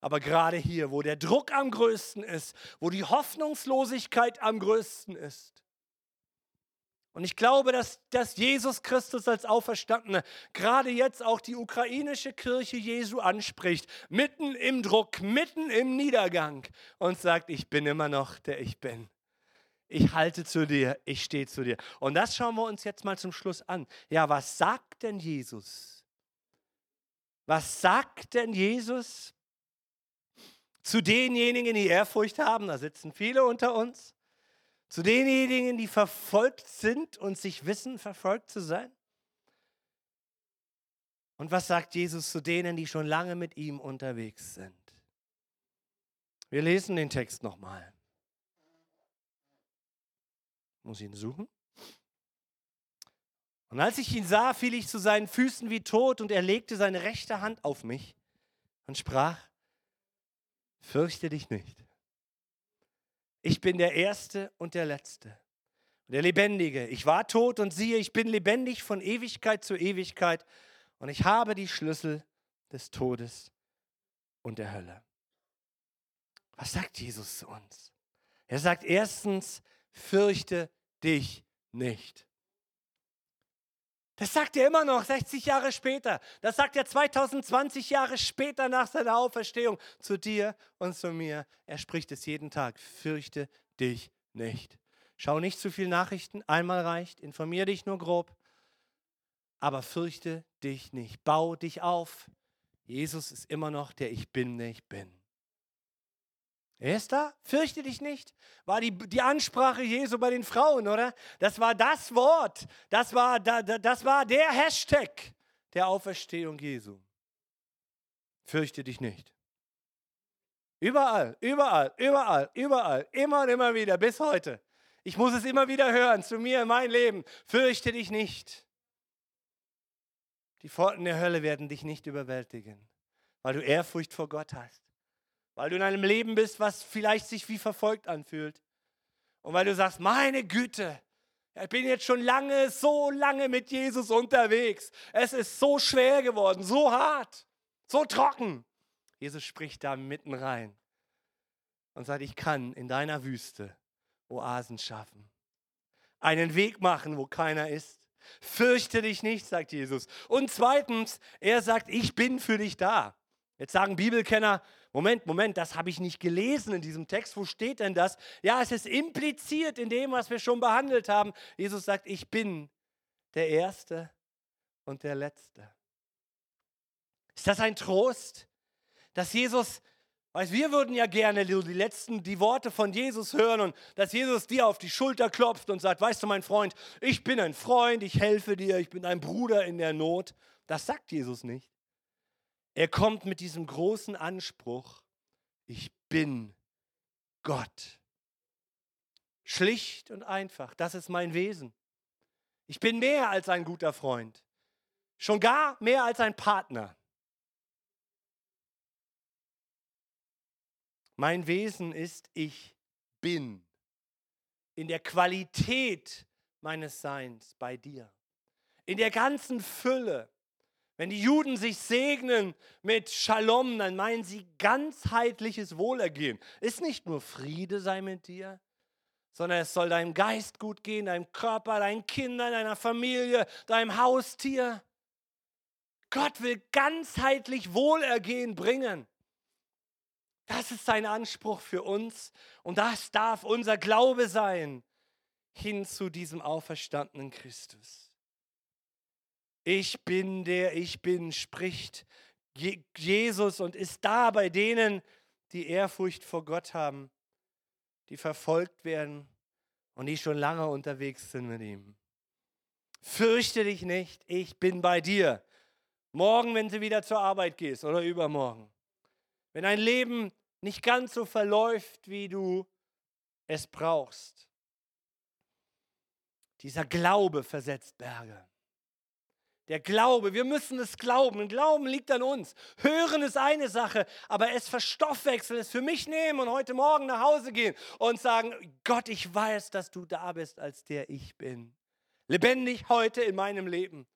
Aber 0.00 0.20
gerade 0.20 0.56
hier, 0.56 0.90
wo 0.90 1.02
der 1.02 1.16
Druck 1.16 1.52
am 1.52 1.70
größten 1.70 2.22
ist, 2.22 2.54
wo 2.80 2.90
die 2.90 3.04
Hoffnungslosigkeit 3.04 4.42
am 4.42 4.58
größten 4.58 5.16
ist, 5.16 5.56
und 7.16 7.24
ich 7.24 7.34
glaube, 7.34 7.72
dass, 7.72 7.98
dass 8.10 8.36
Jesus 8.36 8.82
Christus 8.82 9.26
als 9.26 9.46
Auferstandener 9.46 10.22
gerade 10.52 10.90
jetzt 10.90 11.24
auch 11.24 11.40
die 11.40 11.56
ukrainische 11.56 12.34
Kirche 12.34 12.76
Jesu 12.76 13.20
anspricht, 13.20 13.86
mitten 14.10 14.54
im 14.54 14.82
Druck, 14.82 15.22
mitten 15.22 15.70
im 15.70 15.96
Niedergang 15.96 16.66
und 16.98 17.18
sagt, 17.18 17.48
ich 17.48 17.70
bin 17.70 17.86
immer 17.86 18.10
noch 18.10 18.38
der 18.40 18.60
ich 18.60 18.80
bin. 18.80 19.08
Ich 19.88 20.12
halte 20.12 20.44
zu 20.44 20.66
dir, 20.66 21.00
ich 21.06 21.24
stehe 21.24 21.46
zu 21.46 21.64
dir. 21.64 21.78
Und 22.00 22.12
das 22.12 22.36
schauen 22.36 22.54
wir 22.54 22.64
uns 22.64 22.84
jetzt 22.84 23.02
mal 23.02 23.16
zum 23.16 23.32
Schluss 23.32 23.62
an. 23.62 23.86
Ja, 24.10 24.28
was 24.28 24.58
sagt 24.58 25.02
denn 25.02 25.18
Jesus? 25.18 26.04
Was 27.46 27.80
sagt 27.80 28.34
denn 28.34 28.52
Jesus 28.52 29.32
zu 30.86 31.02
denjenigen, 31.02 31.74
die 31.74 31.88
Ehrfurcht 31.88 32.38
haben? 32.38 32.68
Da 32.68 32.78
sitzen 32.78 33.12
viele 33.12 33.44
unter 33.44 33.74
uns. 33.74 34.14
Zu 34.88 35.02
denjenigen, 35.02 35.76
die 35.76 35.88
verfolgt 35.88 36.68
sind 36.68 37.16
und 37.18 37.36
sich 37.36 37.66
wissen, 37.66 37.98
verfolgt 37.98 38.50
zu 38.50 38.60
sein? 38.60 38.90
Und 41.38 41.50
was 41.50 41.66
sagt 41.66 41.94
Jesus 41.94 42.30
zu 42.30 42.40
denen, 42.40 42.76
die 42.76 42.86
schon 42.86 43.04
lange 43.04 43.34
mit 43.34 43.56
ihm 43.56 43.80
unterwegs 43.80 44.54
sind? 44.54 44.74
Wir 46.50 46.62
lesen 46.62 46.94
den 46.94 47.10
Text 47.10 47.42
nochmal. 47.42 47.92
Muss 50.84 51.00
ich 51.00 51.06
ihn 51.06 51.14
suchen? 51.14 51.48
Und 53.70 53.80
als 53.80 53.98
ich 53.98 54.14
ihn 54.14 54.24
sah, 54.24 54.54
fiel 54.54 54.72
ich 54.72 54.86
zu 54.86 54.98
seinen 54.98 55.26
Füßen 55.26 55.68
wie 55.68 55.80
tot 55.80 56.20
und 56.20 56.30
er 56.30 56.42
legte 56.42 56.76
seine 56.76 57.02
rechte 57.02 57.40
Hand 57.40 57.64
auf 57.64 57.82
mich 57.82 58.14
und 58.86 58.96
sprach, 58.96 59.36
fürchte 60.86 61.28
dich 61.28 61.50
nicht. 61.50 61.84
Ich 63.42 63.60
bin 63.60 63.78
der 63.78 63.94
Erste 63.94 64.52
und 64.56 64.74
der 64.74 64.86
Letzte, 64.86 65.38
der 66.08 66.22
Lebendige. 66.22 66.86
Ich 66.86 67.06
war 67.06 67.26
tot 67.26 67.60
und 67.60 67.72
siehe, 67.72 67.96
ich 67.96 68.12
bin 68.12 68.28
lebendig 68.28 68.82
von 68.82 69.00
Ewigkeit 69.00 69.64
zu 69.64 69.76
Ewigkeit 69.76 70.44
und 70.98 71.08
ich 71.08 71.24
habe 71.24 71.54
die 71.54 71.68
Schlüssel 71.68 72.24
des 72.72 72.90
Todes 72.90 73.52
und 74.42 74.58
der 74.58 74.72
Hölle. 74.72 75.02
Was 76.56 76.72
sagt 76.72 76.98
Jesus 76.98 77.38
zu 77.38 77.48
uns? 77.48 77.92
Er 78.46 78.58
sagt 78.58 78.84
erstens, 78.84 79.62
fürchte 79.90 80.70
dich 81.02 81.44
nicht. 81.72 82.26
Das 84.16 84.32
sagt 84.32 84.56
er 84.56 84.66
immer 84.66 84.84
noch 84.84 85.04
60 85.04 85.44
Jahre 85.44 85.70
später. 85.72 86.20
Das 86.40 86.56
sagt 86.56 86.74
er 86.76 86.86
2020 86.86 87.90
Jahre 87.90 88.16
später 88.16 88.68
nach 88.68 88.86
seiner 88.86 89.18
Auferstehung 89.18 89.78
zu 90.00 90.18
dir 90.18 90.56
und 90.78 90.96
zu 90.96 91.12
mir. 91.12 91.46
Er 91.66 91.76
spricht 91.76 92.10
es 92.12 92.24
jeden 92.24 92.50
Tag. 92.50 92.80
Fürchte 92.80 93.48
dich 93.78 94.10
nicht. 94.32 94.78
Schau 95.18 95.38
nicht 95.38 95.58
zu 95.58 95.70
viel 95.70 95.88
Nachrichten, 95.88 96.42
einmal 96.46 96.80
reicht. 96.80 97.20
Informier 97.20 97.66
dich 97.66 97.84
nur 97.84 97.98
grob. 97.98 98.34
Aber 99.60 99.82
fürchte 99.82 100.44
dich 100.62 100.94
nicht. 100.94 101.22
Bau 101.24 101.54
dich 101.54 101.82
auf. 101.82 102.30
Jesus 102.86 103.32
ist 103.32 103.50
immer 103.50 103.70
noch 103.70 103.92
der 103.92 104.12
Ich 104.12 104.30
bin, 104.30 104.56
der 104.56 104.70
ich 104.70 104.84
bin. 104.84 105.12
Er 106.78 107.00
da, 107.08 107.34
fürchte 107.42 107.82
dich 107.82 108.00
nicht. 108.00 108.34
War 108.66 108.80
die, 108.80 108.90
die 108.90 109.22
Ansprache 109.22 109.82
Jesu 109.82 110.18
bei 110.18 110.30
den 110.30 110.44
Frauen, 110.44 110.86
oder? 110.88 111.14
Das 111.38 111.58
war 111.58 111.74
das 111.74 112.14
Wort, 112.14 112.66
das 112.90 113.14
war, 113.14 113.40
das 113.40 114.04
war 114.04 114.26
der 114.26 114.50
Hashtag 114.50 115.32
der 115.72 115.88
Auferstehung 115.88 116.58
Jesu. 116.58 116.98
Fürchte 118.44 118.84
dich 118.84 119.00
nicht. 119.00 119.32
Überall, 120.78 121.36
überall, 121.40 121.94
überall, 121.96 122.50
überall, 122.52 123.08
immer 123.12 123.42
und 123.42 123.48
immer 123.48 123.74
wieder, 123.74 123.96
bis 123.96 124.20
heute. 124.20 124.62
Ich 125.02 125.16
muss 125.16 125.32
es 125.32 125.44
immer 125.44 125.68
wieder 125.68 125.90
hören, 125.90 126.22
zu 126.22 126.38
mir 126.38 126.62
in 126.62 126.68
mein 126.68 126.90
Leben. 126.90 127.24
Fürchte 127.46 127.92
dich 127.92 128.10
nicht. 128.10 128.66
Die 130.60 130.68
Pforten 130.68 131.04
der 131.04 131.18
Hölle 131.18 131.42
werden 131.42 131.68
dich 131.68 131.84
nicht 131.84 132.06
überwältigen, 132.06 132.86
weil 133.42 133.54
du 133.54 133.62
Ehrfurcht 133.62 134.12
vor 134.12 134.28
Gott 134.28 134.52
hast 134.52 134.85
weil 135.56 135.70
du 135.70 135.76
in 135.76 135.82
einem 135.82 136.04
Leben 136.04 136.36
bist, 136.36 136.60
was 136.60 136.82
vielleicht 136.82 137.26
sich 137.26 137.48
wie 137.48 137.58
verfolgt 137.58 138.06
anfühlt. 138.06 138.62
Und 139.42 139.54
weil 139.54 139.64
du 139.64 139.74
sagst, 139.74 139.98
meine 139.98 140.44
Güte, 140.44 141.00
ich 141.60 141.68
bin 141.70 141.86
jetzt 141.86 142.04
schon 142.04 142.20
lange, 142.20 142.70
so 142.70 143.10
lange 143.10 143.48
mit 143.48 143.70
Jesus 143.70 144.10
unterwegs. 144.10 144.90
Es 145.12 145.32
ist 145.32 145.58
so 145.58 145.78
schwer 145.78 146.22
geworden, 146.22 146.62
so 146.62 146.92
hart, 146.92 147.46
so 147.86 148.04
trocken. 148.04 148.64
Jesus 149.18 149.42
spricht 149.42 149.82
da 149.82 149.96
mitten 149.96 150.34
rein 150.34 150.76
und 151.94 152.04
sagt, 152.04 152.22
ich 152.22 152.36
kann 152.36 152.74
in 152.74 152.86
deiner 152.86 153.24
Wüste 153.24 153.74
Oasen 154.28 154.78
schaffen. 154.78 155.30
Einen 156.20 156.54
Weg 156.54 156.82
machen, 156.82 157.16
wo 157.16 157.26
keiner 157.26 157.70
ist. 157.70 158.02
Fürchte 158.40 159.00
dich 159.00 159.22
nicht, 159.22 159.46
sagt 159.46 159.72
Jesus. 159.72 160.06
Und 160.28 160.50
zweitens, 160.50 161.18
er 161.40 161.62
sagt, 161.62 161.88
ich 161.88 162.14
bin 162.14 162.40
für 162.40 162.58
dich 162.58 162.76
da. 162.76 163.16
Jetzt 163.58 163.72
sagen 163.72 163.96
Bibelkenner, 163.96 164.62
Moment, 164.96 165.26
Moment, 165.26 165.58
das 165.58 165.74
habe 165.74 165.90
ich 165.90 166.00
nicht 166.00 166.20
gelesen 166.20 166.72
in 166.72 166.80
diesem 166.80 167.06
Text. 167.06 167.36
Wo 167.36 167.44
steht 167.44 167.80
denn 167.80 167.92
das? 167.92 168.16
Ja, 168.40 168.62
es 168.62 168.72
ist 168.72 168.86
impliziert 168.86 169.78
in 169.78 169.90
dem, 169.90 170.12
was 170.12 170.30
wir 170.30 170.38
schon 170.38 170.58
behandelt 170.58 171.10
haben. 171.10 171.34
Jesus 171.58 171.84
sagt, 171.84 172.06
ich 172.06 172.30
bin 172.30 172.70
der 173.34 173.50
Erste 173.50 174.10
und 174.86 175.02
der 175.02 175.14
Letzte. 175.14 175.70
Ist 177.34 177.46
das 177.46 177.60
ein 177.60 177.76
Trost, 177.76 178.48
dass 179.12 179.34
Jesus, 179.34 179.82
weiß, 180.32 180.50
wir 180.50 180.72
würden 180.72 180.94
ja 180.94 181.04
gerne 181.04 181.44
die 181.44 181.52
letzten, 181.52 182.22
die 182.22 182.40
Worte 182.40 182.70
von 182.70 182.94
Jesus 182.94 183.34
hören 183.34 183.60
und 183.60 183.76
dass 183.96 184.14
Jesus 184.14 184.46
dir 184.46 184.66
auf 184.66 184.78
die 184.78 184.88
Schulter 184.88 185.28
klopft 185.28 185.68
und 185.68 185.80
sagt, 185.82 186.00
weißt 186.00 186.22
du, 186.22 186.26
mein 186.26 186.42
Freund, 186.42 186.74
ich 187.02 187.22
bin 187.22 187.38
ein 187.38 187.52
Freund, 187.52 188.02
ich 188.02 188.18
helfe 188.18 188.56
dir, 188.56 188.78
ich 188.78 188.88
bin 188.88 189.04
ein 189.04 189.20
Bruder 189.20 189.66
in 189.66 189.76
der 189.76 189.92
Not. 189.92 190.34
Das 190.66 190.86
sagt 190.86 191.12
Jesus 191.12 191.44
nicht. 191.44 191.75
Er 192.76 192.88
kommt 192.88 193.24
mit 193.24 193.40
diesem 193.40 193.66
großen 193.66 194.16
Anspruch, 194.16 195.02
ich 195.64 195.96
bin 196.10 196.54
Gott. 197.42 197.98
Schlicht 199.44 200.10
und 200.10 200.22
einfach, 200.22 200.74
das 200.74 200.94
ist 200.94 201.08
mein 201.08 201.32
Wesen. 201.32 201.72
Ich 202.66 202.78
bin 202.78 202.98
mehr 202.98 203.30
als 203.30 203.48
ein 203.48 203.64
guter 203.64 203.94
Freund, 203.94 204.44
schon 205.16 205.40
gar 205.40 205.82
mehr 205.82 206.04
als 206.04 206.20
ein 206.20 206.36
Partner. 206.36 206.94
Mein 211.14 211.46
Wesen 211.46 211.92
ist, 211.92 212.28
ich 212.34 212.76
bin 213.22 213.64
in 214.74 214.86
der 214.86 215.00
Qualität 215.00 216.26
meines 216.60 217.00
Seins 217.00 217.54
bei 217.54 217.78
dir, 217.78 218.12
in 218.84 218.98
der 218.98 219.10
ganzen 219.10 219.60
Fülle 219.60 220.30
wenn 220.96 221.10
die 221.10 221.20
Juden 221.20 221.56
sich 221.56 221.76
segnen 221.76 222.54
mit 222.82 223.10
Shalom, 223.10 223.78
dann 223.78 223.96
meinen 223.96 224.24
sie 224.24 224.46
ganzheitliches 224.58 225.76
Wohlergehen. 225.76 226.38
Ist 226.60 226.80
nicht 226.80 227.06
nur 227.06 227.20
Friede 227.20 227.80
sei 227.80 228.00
mit 228.00 228.28
dir, 228.28 228.58
sondern 229.32 229.60
es 229.60 229.74
soll 229.74 229.90
deinem 229.90 230.14
Geist 230.14 230.58
gut 230.58 230.82
gehen, 230.82 231.06
deinem 231.06 231.30
Körper, 231.32 231.80
deinen 231.80 232.06
Kindern, 232.06 232.52
deiner 232.52 232.76
Familie, 232.76 233.46
deinem 233.66 233.98
Haustier. 233.98 234.82
Gott 236.08 236.40
will 236.40 236.62
ganzheitlich 236.72 237.74
Wohlergehen 237.74 238.54
bringen. 238.54 239.06
Das 240.46 240.70
ist 240.70 240.86
sein 240.86 241.04
Anspruch 241.04 241.60
für 241.60 241.82
uns 241.82 242.32
und 242.62 242.78
das 242.78 243.10
darf 243.10 243.44
unser 243.44 243.76
Glaube 243.76 244.28
sein 244.28 244.82
hin 245.52 245.84
zu 245.84 246.08
diesem 246.08 246.40
auferstandenen 246.40 247.30
Christus. 247.30 248.05
Ich 249.68 250.04
bin 250.04 250.44
der 250.44 250.76
ich 250.76 251.02
bin, 251.02 251.32
spricht 251.32 252.06
Jesus 252.96 253.58
und 253.58 253.74
ist 253.74 254.04
da 254.04 254.30
bei 254.30 254.48
denen, 254.48 255.02
die 255.50 255.66
Ehrfurcht 255.66 256.22
vor 256.22 256.44
Gott 256.44 256.72
haben, 256.72 257.10
die 258.08 258.16
verfolgt 258.16 258.84
werden 258.84 259.26
und 259.94 260.06
die 260.06 260.16
schon 260.16 260.38
lange 260.38 260.68
unterwegs 260.68 261.32
sind 261.32 261.48
mit 261.48 261.62
ihm. 261.62 261.96
Fürchte 263.02 263.64
dich 263.64 263.82
nicht, 263.82 264.22
ich 264.28 264.56
bin 264.56 264.82
bei 264.82 265.00
dir. 265.00 265.42
Morgen, 266.12 266.54
wenn 266.54 266.68
du 266.68 266.80
wieder 266.80 267.02
zur 267.02 267.18
Arbeit 267.18 267.56
gehst 267.56 267.84
oder 267.84 268.02
übermorgen. 268.02 268.70
Wenn 269.52 269.64
dein 269.64 269.80
Leben 269.80 270.30
nicht 270.60 270.80
ganz 270.80 271.12
so 271.12 271.24
verläuft, 271.24 272.06
wie 272.08 272.28
du 272.28 272.64
es 273.48 273.66
brauchst. 273.66 274.48
Dieser 276.60 276.84
Glaube 276.84 277.42
versetzt 277.42 277.98
Berge. 277.98 278.46
Der 279.68 279.80
Glaube, 279.80 280.32
wir 280.32 280.44
müssen 280.44 280.78
es 280.78 280.96
glauben. 280.96 281.48
Glauben 281.48 281.86
liegt 281.86 282.10
an 282.10 282.22
uns. 282.22 282.54
Hören 282.78 283.22
ist 283.22 283.36
eine 283.36 283.68
Sache, 283.68 284.06
aber 284.28 284.52
es 284.52 284.68
verstoffwechseln, 284.68 285.58
es 285.58 285.70
für 285.70 285.82
mich 285.82 286.06
nehmen 286.06 286.40
und 286.40 286.50
heute 286.50 286.72
Morgen 286.72 287.06
nach 287.06 287.20
Hause 287.20 287.52
gehen 287.52 287.74
und 287.98 288.20
sagen, 288.20 288.54
Gott, 288.84 289.08
ich 289.08 289.34
weiß, 289.34 289.70
dass 289.70 289.90
du 289.90 290.04
da 290.04 290.32
bist, 290.32 290.60
als 290.60 290.84
der 290.84 291.10
ich 291.10 291.36
bin. 291.36 291.74
Lebendig 292.28 292.88
heute 292.88 293.22
in 293.22 293.34
meinem 293.34 293.66
Leben. 293.66 294.06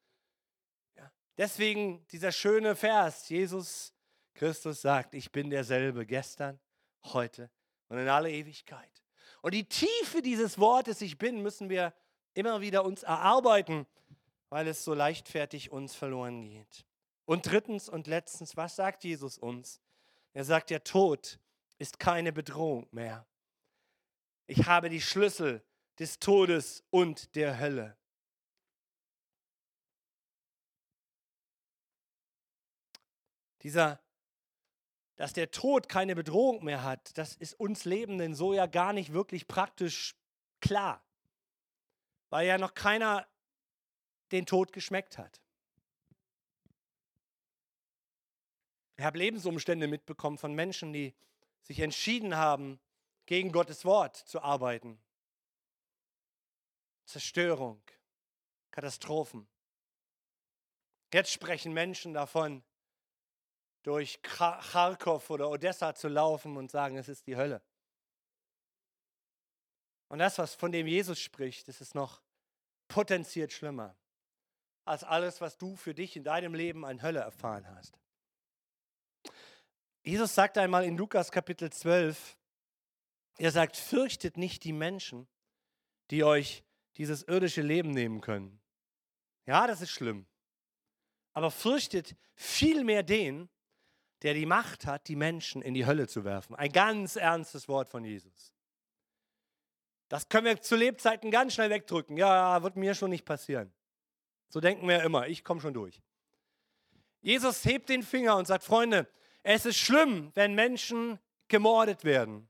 Ja. 0.96 1.11
Deswegen 1.36 2.07
dieser 2.09 2.30
schöne 2.30 2.76
Vers, 2.76 3.28
Jesus 3.28 3.92
Christus 4.34 4.80
sagt, 4.80 5.14
ich 5.14 5.32
bin 5.32 5.51
derselbe 5.51 6.07
gestern, 6.07 6.61
heute 7.05 7.51
und 7.88 7.98
in 7.98 8.09
aller 8.09 8.28
Ewigkeit. 8.28 9.03
Und 9.42 9.55
die 9.55 9.68
Tiefe 9.68 10.22
dieses 10.22 10.59
Wortes, 10.59 11.01
ich 11.01 11.18
bin, 11.18 11.42
müssen 11.42 11.70
wir 11.70 11.92
immer 12.34 12.61
wieder 12.61 12.84
uns 12.84 13.03
erarbeiten 13.03 13.86
weil 14.51 14.66
es 14.68 14.84
so 14.84 14.92
leichtfertig 14.92 15.70
uns 15.70 15.94
verloren 15.94 16.42
geht. 16.42 16.84
Und 17.24 17.46
drittens 17.46 17.88
und 17.88 18.09
letztens, 18.09 18.57
was 18.57 18.76
sagt 18.76 19.05
Jesus 19.05 19.38
uns? 19.38 19.80
Er 20.32 20.44
sagt, 20.44 20.70
der 20.70 20.84
Tod 20.84 21.38
ist 21.78 21.98
keine 21.98 22.32
Bedrohung 22.32 22.88
mehr. 22.90 23.26
Ich 24.46 24.66
habe 24.66 24.90
die 24.90 25.01
Schlüssel 25.01 25.64
des 25.98 26.18
Todes 26.18 26.84
und 26.90 27.34
der 27.36 27.59
Hölle. 27.59 27.96
Dieser, 33.62 34.01
dass 35.16 35.32
der 35.32 35.51
Tod 35.51 35.88
keine 35.88 36.16
Bedrohung 36.16 36.64
mehr 36.64 36.82
hat, 36.82 37.16
das 37.16 37.36
ist 37.36 37.55
uns 37.55 37.84
Lebenden 37.84 38.34
so 38.34 38.55
ja 38.55 38.66
gar 38.66 38.92
nicht 38.92 39.12
wirklich 39.12 39.46
praktisch 39.46 40.16
klar. 40.61 41.05
Weil 42.30 42.46
ja 42.46 42.59
noch 42.59 42.74
keiner 42.74 43.30
den 44.33 44.47
Tod 44.47 44.72
geschmeckt 44.72 45.18
hat. 45.18 45.41
Ich 48.97 49.05
habe 49.05 49.18
Lebensumstände 49.18 49.89
mitbekommen 49.89 50.39
von 50.39 50.55
Menschen, 50.55 50.93
die 50.93 51.14
sich 51.62 51.81
entschieden 51.81 52.37
haben, 52.37 52.78
gegen 53.26 53.53
Gottes 53.53 53.85
Wort 53.85 54.16
zu 54.16 54.43
arbeiten. 54.43 55.01
Zerstörung, 57.07 57.83
Katastrophen. 58.70 59.49
Jetzt 61.12 61.33
sprechen 61.33 61.72
Menschen 61.72 62.12
davon, 62.12 62.62
durch 63.83 64.20
Kharkov 64.22 65.31
oder 65.31 65.49
Odessa 65.49 65.95
zu 65.95 66.09
laufen 66.09 66.57
und 66.57 66.70
sagen, 66.70 66.97
es 66.97 67.09
ist 67.09 67.26
die 67.26 67.37
Hölle. 67.37 67.62
Und 70.09 70.18
das, 70.18 70.39
was 70.39 70.55
von 70.55 70.72
dem 70.72 70.87
Jesus 70.87 71.18
spricht, 71.18 71.68
das 71.68 71.81
ist 71.81 71.95
noch 71.95 72.20
potenziert 72.89 73.53
schlimmer 73.53 73.97
als 74.85 75.05
alles, 75.05 75.41
was 75.41 75.59
du 75.59 75.76
für 75.76 75.95
dich 75.95 76.16
in 76.16 76.24
deinem 76.24 76.55
Leben 76.55 76.85
an 76.85 77.03
Hölle 77.03 77.20
erfahren 77.20 77.66
hast. 77.68 77.99
Jesus 80.03 80.35
sagt 80.35 80.57
einmal 80.59 80.85
in 80.85 80.97
Lukas 80.97 81.31
Kapitel 81.31 81.70
12, 81.70 82.37
er 83.39 83.51
sagt, 83.51 83.76
fürchtet 83.76 84.37
nicht 84.37 84.64
die 84.64 84.72
Menschen, 84.72 85.28
die 86.11 86.24
euch 86.24 86.64
dieses 86.97 87.22
irdische 87.22 87.62
Leben 87.62 87.91
nehmen 87.91 88.20
können. 88.20 88.61
Ja, 89.47 89.66
das 89.66 89.81
ist 89.81 89.91
schlimm. 89.91 90.26
Aber 91.33 91.51
fürchtet 91.51 92.16
vielmehr 92.35 93.03
den, 93.03 93.49
der 94.22 94.35
die 94.35 94.47
Macht 94.47 94.87
hat, 94.87 95.09
die 95.09 95.16
Menschen 95.16 95.62
in 95.62 95.74
die 95.74 95.87
Hölle 95.87 96.09
zu 96.09 96.24
werfen. 96.24 96.55
Ein 96.57 96.72
ganz 96.72 97.16
ernstes 97.16 97.68
Wort 97.68 97.89
von 97.89 98.05
Jesus. 98.05 98.53
Das 100.09 100.28
können 100.28 100.47
wir 100.47 100.61
zu 100.61 100.76
Lebzeiten 100.76 101.31
ganz 101.31 101.55
schnell 101.55 101.70
wegdrücken. 101.70 102.16
Ja, 102.16 102.62
wird 102.62 102.76
mir 102.76 102.95
schon 102.95 103.11
nicht 103.11 103.24
passieren. 103.24 103.72
So 104.51 104.61
denken 104.61 104.86
wir 104.86 104.98
ja 104.98 105.05
immer, 105.05 105.28
ich 105.28 105.44
komme 105.44 105.61
schon 105.61 105.72
durch. 105.72 106.03
Jesus 107.22 107.64
hebt 107.64 107.88
den 107.88 108.03
Finger 108.03 108.36
und 108.36 108.46
sagt, 108.46 108.64
Freunde, 108.64 109.09
es 109.42 109.64
ist 109.64 109.78
schlimm, 109.78 110.32
wenn 110.34 110.55
Menschen 110.55 111.18
gemordet 111.48 112.05
werden. 112.05 112.48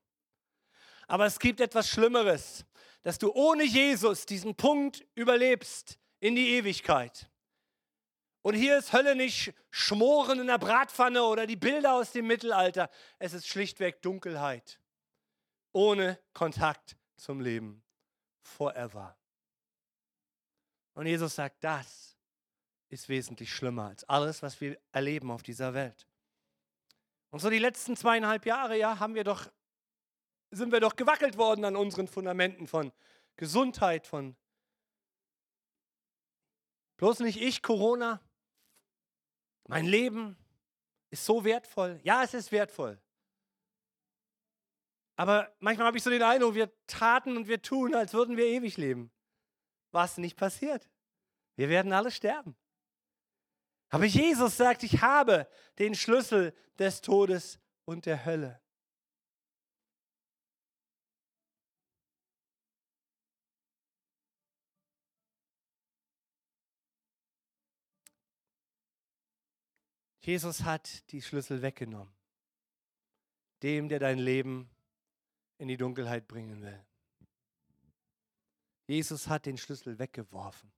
Aber 1.06 1.26
es 1.26 1.38
gibt 1.38 1.60
etwas 1.60 1.88
Schlimmeres, 1.88 2.64
dass 3.02 3.18
du 3.18 3.32
ohne 3.32 3.64
Jesus 3.64 4.26
diesen 4.26 4.54
Punkt 4.54 5.04
überlebst 5.14 5.98
in 6.20 6.34
die 6.36 6.50
Ewigkeit. 6.54 7.30
Und 8.42 8.54
hier 8.54 8.78
ist 8.78 8.92
Hölle 8.92 9.14
nicht 9.14 9.52
Schmoren 9.70 10.40
in 10.40 10.46
der 10.46 10.58
Bratpfanne 10.58 11.22
oder 11.24 11.46
die 11.46 11.56
Bilder 11.56 11.94
aus 11.94 12.12
dem 12.12 12.26
Mittelalter. 12.26 12.88
Es 13.18 13.34
ist 13.34 13.46
schlichtweg 13.46 14.00
Dunkelheit. 14.00 14.80
Ohne 15.72 16.18
Kontakt 16.32 16.96
zum 17.16 17.40
Leben. 17.40 17.82
Forever. 18.40 19.19
Und 21.00 21.06
Jesus 21.06 21.34
sagt, 21.34 21.64
das 21.64 22.14
ist 22.90 23.08
wesentlich 23.08 23.50
schlimmer 23.50 23.86
als 23.86 24.04
alles, 24.04 24.42
was 24.42 24.60
wir 24.60 24.78
erleben 24.92 25.30
auf 25.30 25.42
dieser 25.42 25.72
Welt. 25.72 26.06
Und 27.30 27.38
so 27.38 27.48
die 27.48 27.58
letzten 27.58 27.96
zweieinhalb 27.96 28.44
Jahre, 28.44 28.76
ja, 28.76 28.98
haben 28.98 29.14
wir 29.14 29.24
doch, 29.24 29.50
sind 30.50 30.70
wir 30.72 30.80
doch 30.80 30.96
gewackelt 30.96 31.38
worden 31.38 31.64
an 31.64 31.74
unseren 31.74 32.06
Fundamenten 32.06 32.66
von 32.66 32.92
Gesundheit, 33.36 34.06
von 34.06 34.36
bloß 36.98 37.20
nicht 37.20 37.40
ich, 37.40 37.62
Corona. 37.62 38.20
Mein 39.68 39.86
Leben 39.86 40.36
ist 41.08 41.24
so 41.24 41.44
wertvoll. 41.44 41.98
Ja, 42.02 42.24
es 42.24 42.34
ist 42.34 42.52
wertvoll. 42.52 43.00
Aber 45.16 45.50
manchmal 45.60 45.86
habe 45.86 45.96
ich 45.96 46.02
so 46.02 46.10
den 46.10 46.22
Eindruck, 46.22 46.56
wir 46.56 46.70
taten 46.86 47.38
und 47.38 47.48
wir 47.48 47.62
tun, 47.62 47.94
als 47.94 48.12
würden 48.12 48.36
wir 48.36 48.44
ewig 48.44 48.76
leben 48.76 49.10
was 49.92 50.18
nicht 50.18 50.36
passiert. 50.36 50.88
Wir 51.56 51.68
werden 51.68 51.92
alle 51.92 52.10
sterben. 52.10 52.56
Aber 53.90 54.04
Jesus 54.04 54.56
sagt, 54.56 54.82
ich 54.84 55.02
habe 55.02 55.48
den 55.78 55.94
Schlüssel 55.94 56.54
des 56.78 57.00
Todes 57.00 57.58
und 57.84 58.06
der 58.06 58.24
Hölle. 58.24 58.60
Jesus 70.20 70.62
hat 70.62 71.10
die 71.10 71.22
Schlüssel 71.22 71.62
weggenommen. 71.62 72.14
Dem, 73.62 73.88
der 73.88 73.98
dein 73.98 74.18
Leben 74.18 74.70
in 75.58 75.66
die 75.66 75.76
Dunkelheit 75.76 76.28
bringen 76.28 76.62
will. 76.62 76.86
Jesus 78.90 79.28
hat 79.28 79.46
den 79.46 79.56
Schlüssel 79.56 80.00
weggeworfen. 80.00 80.72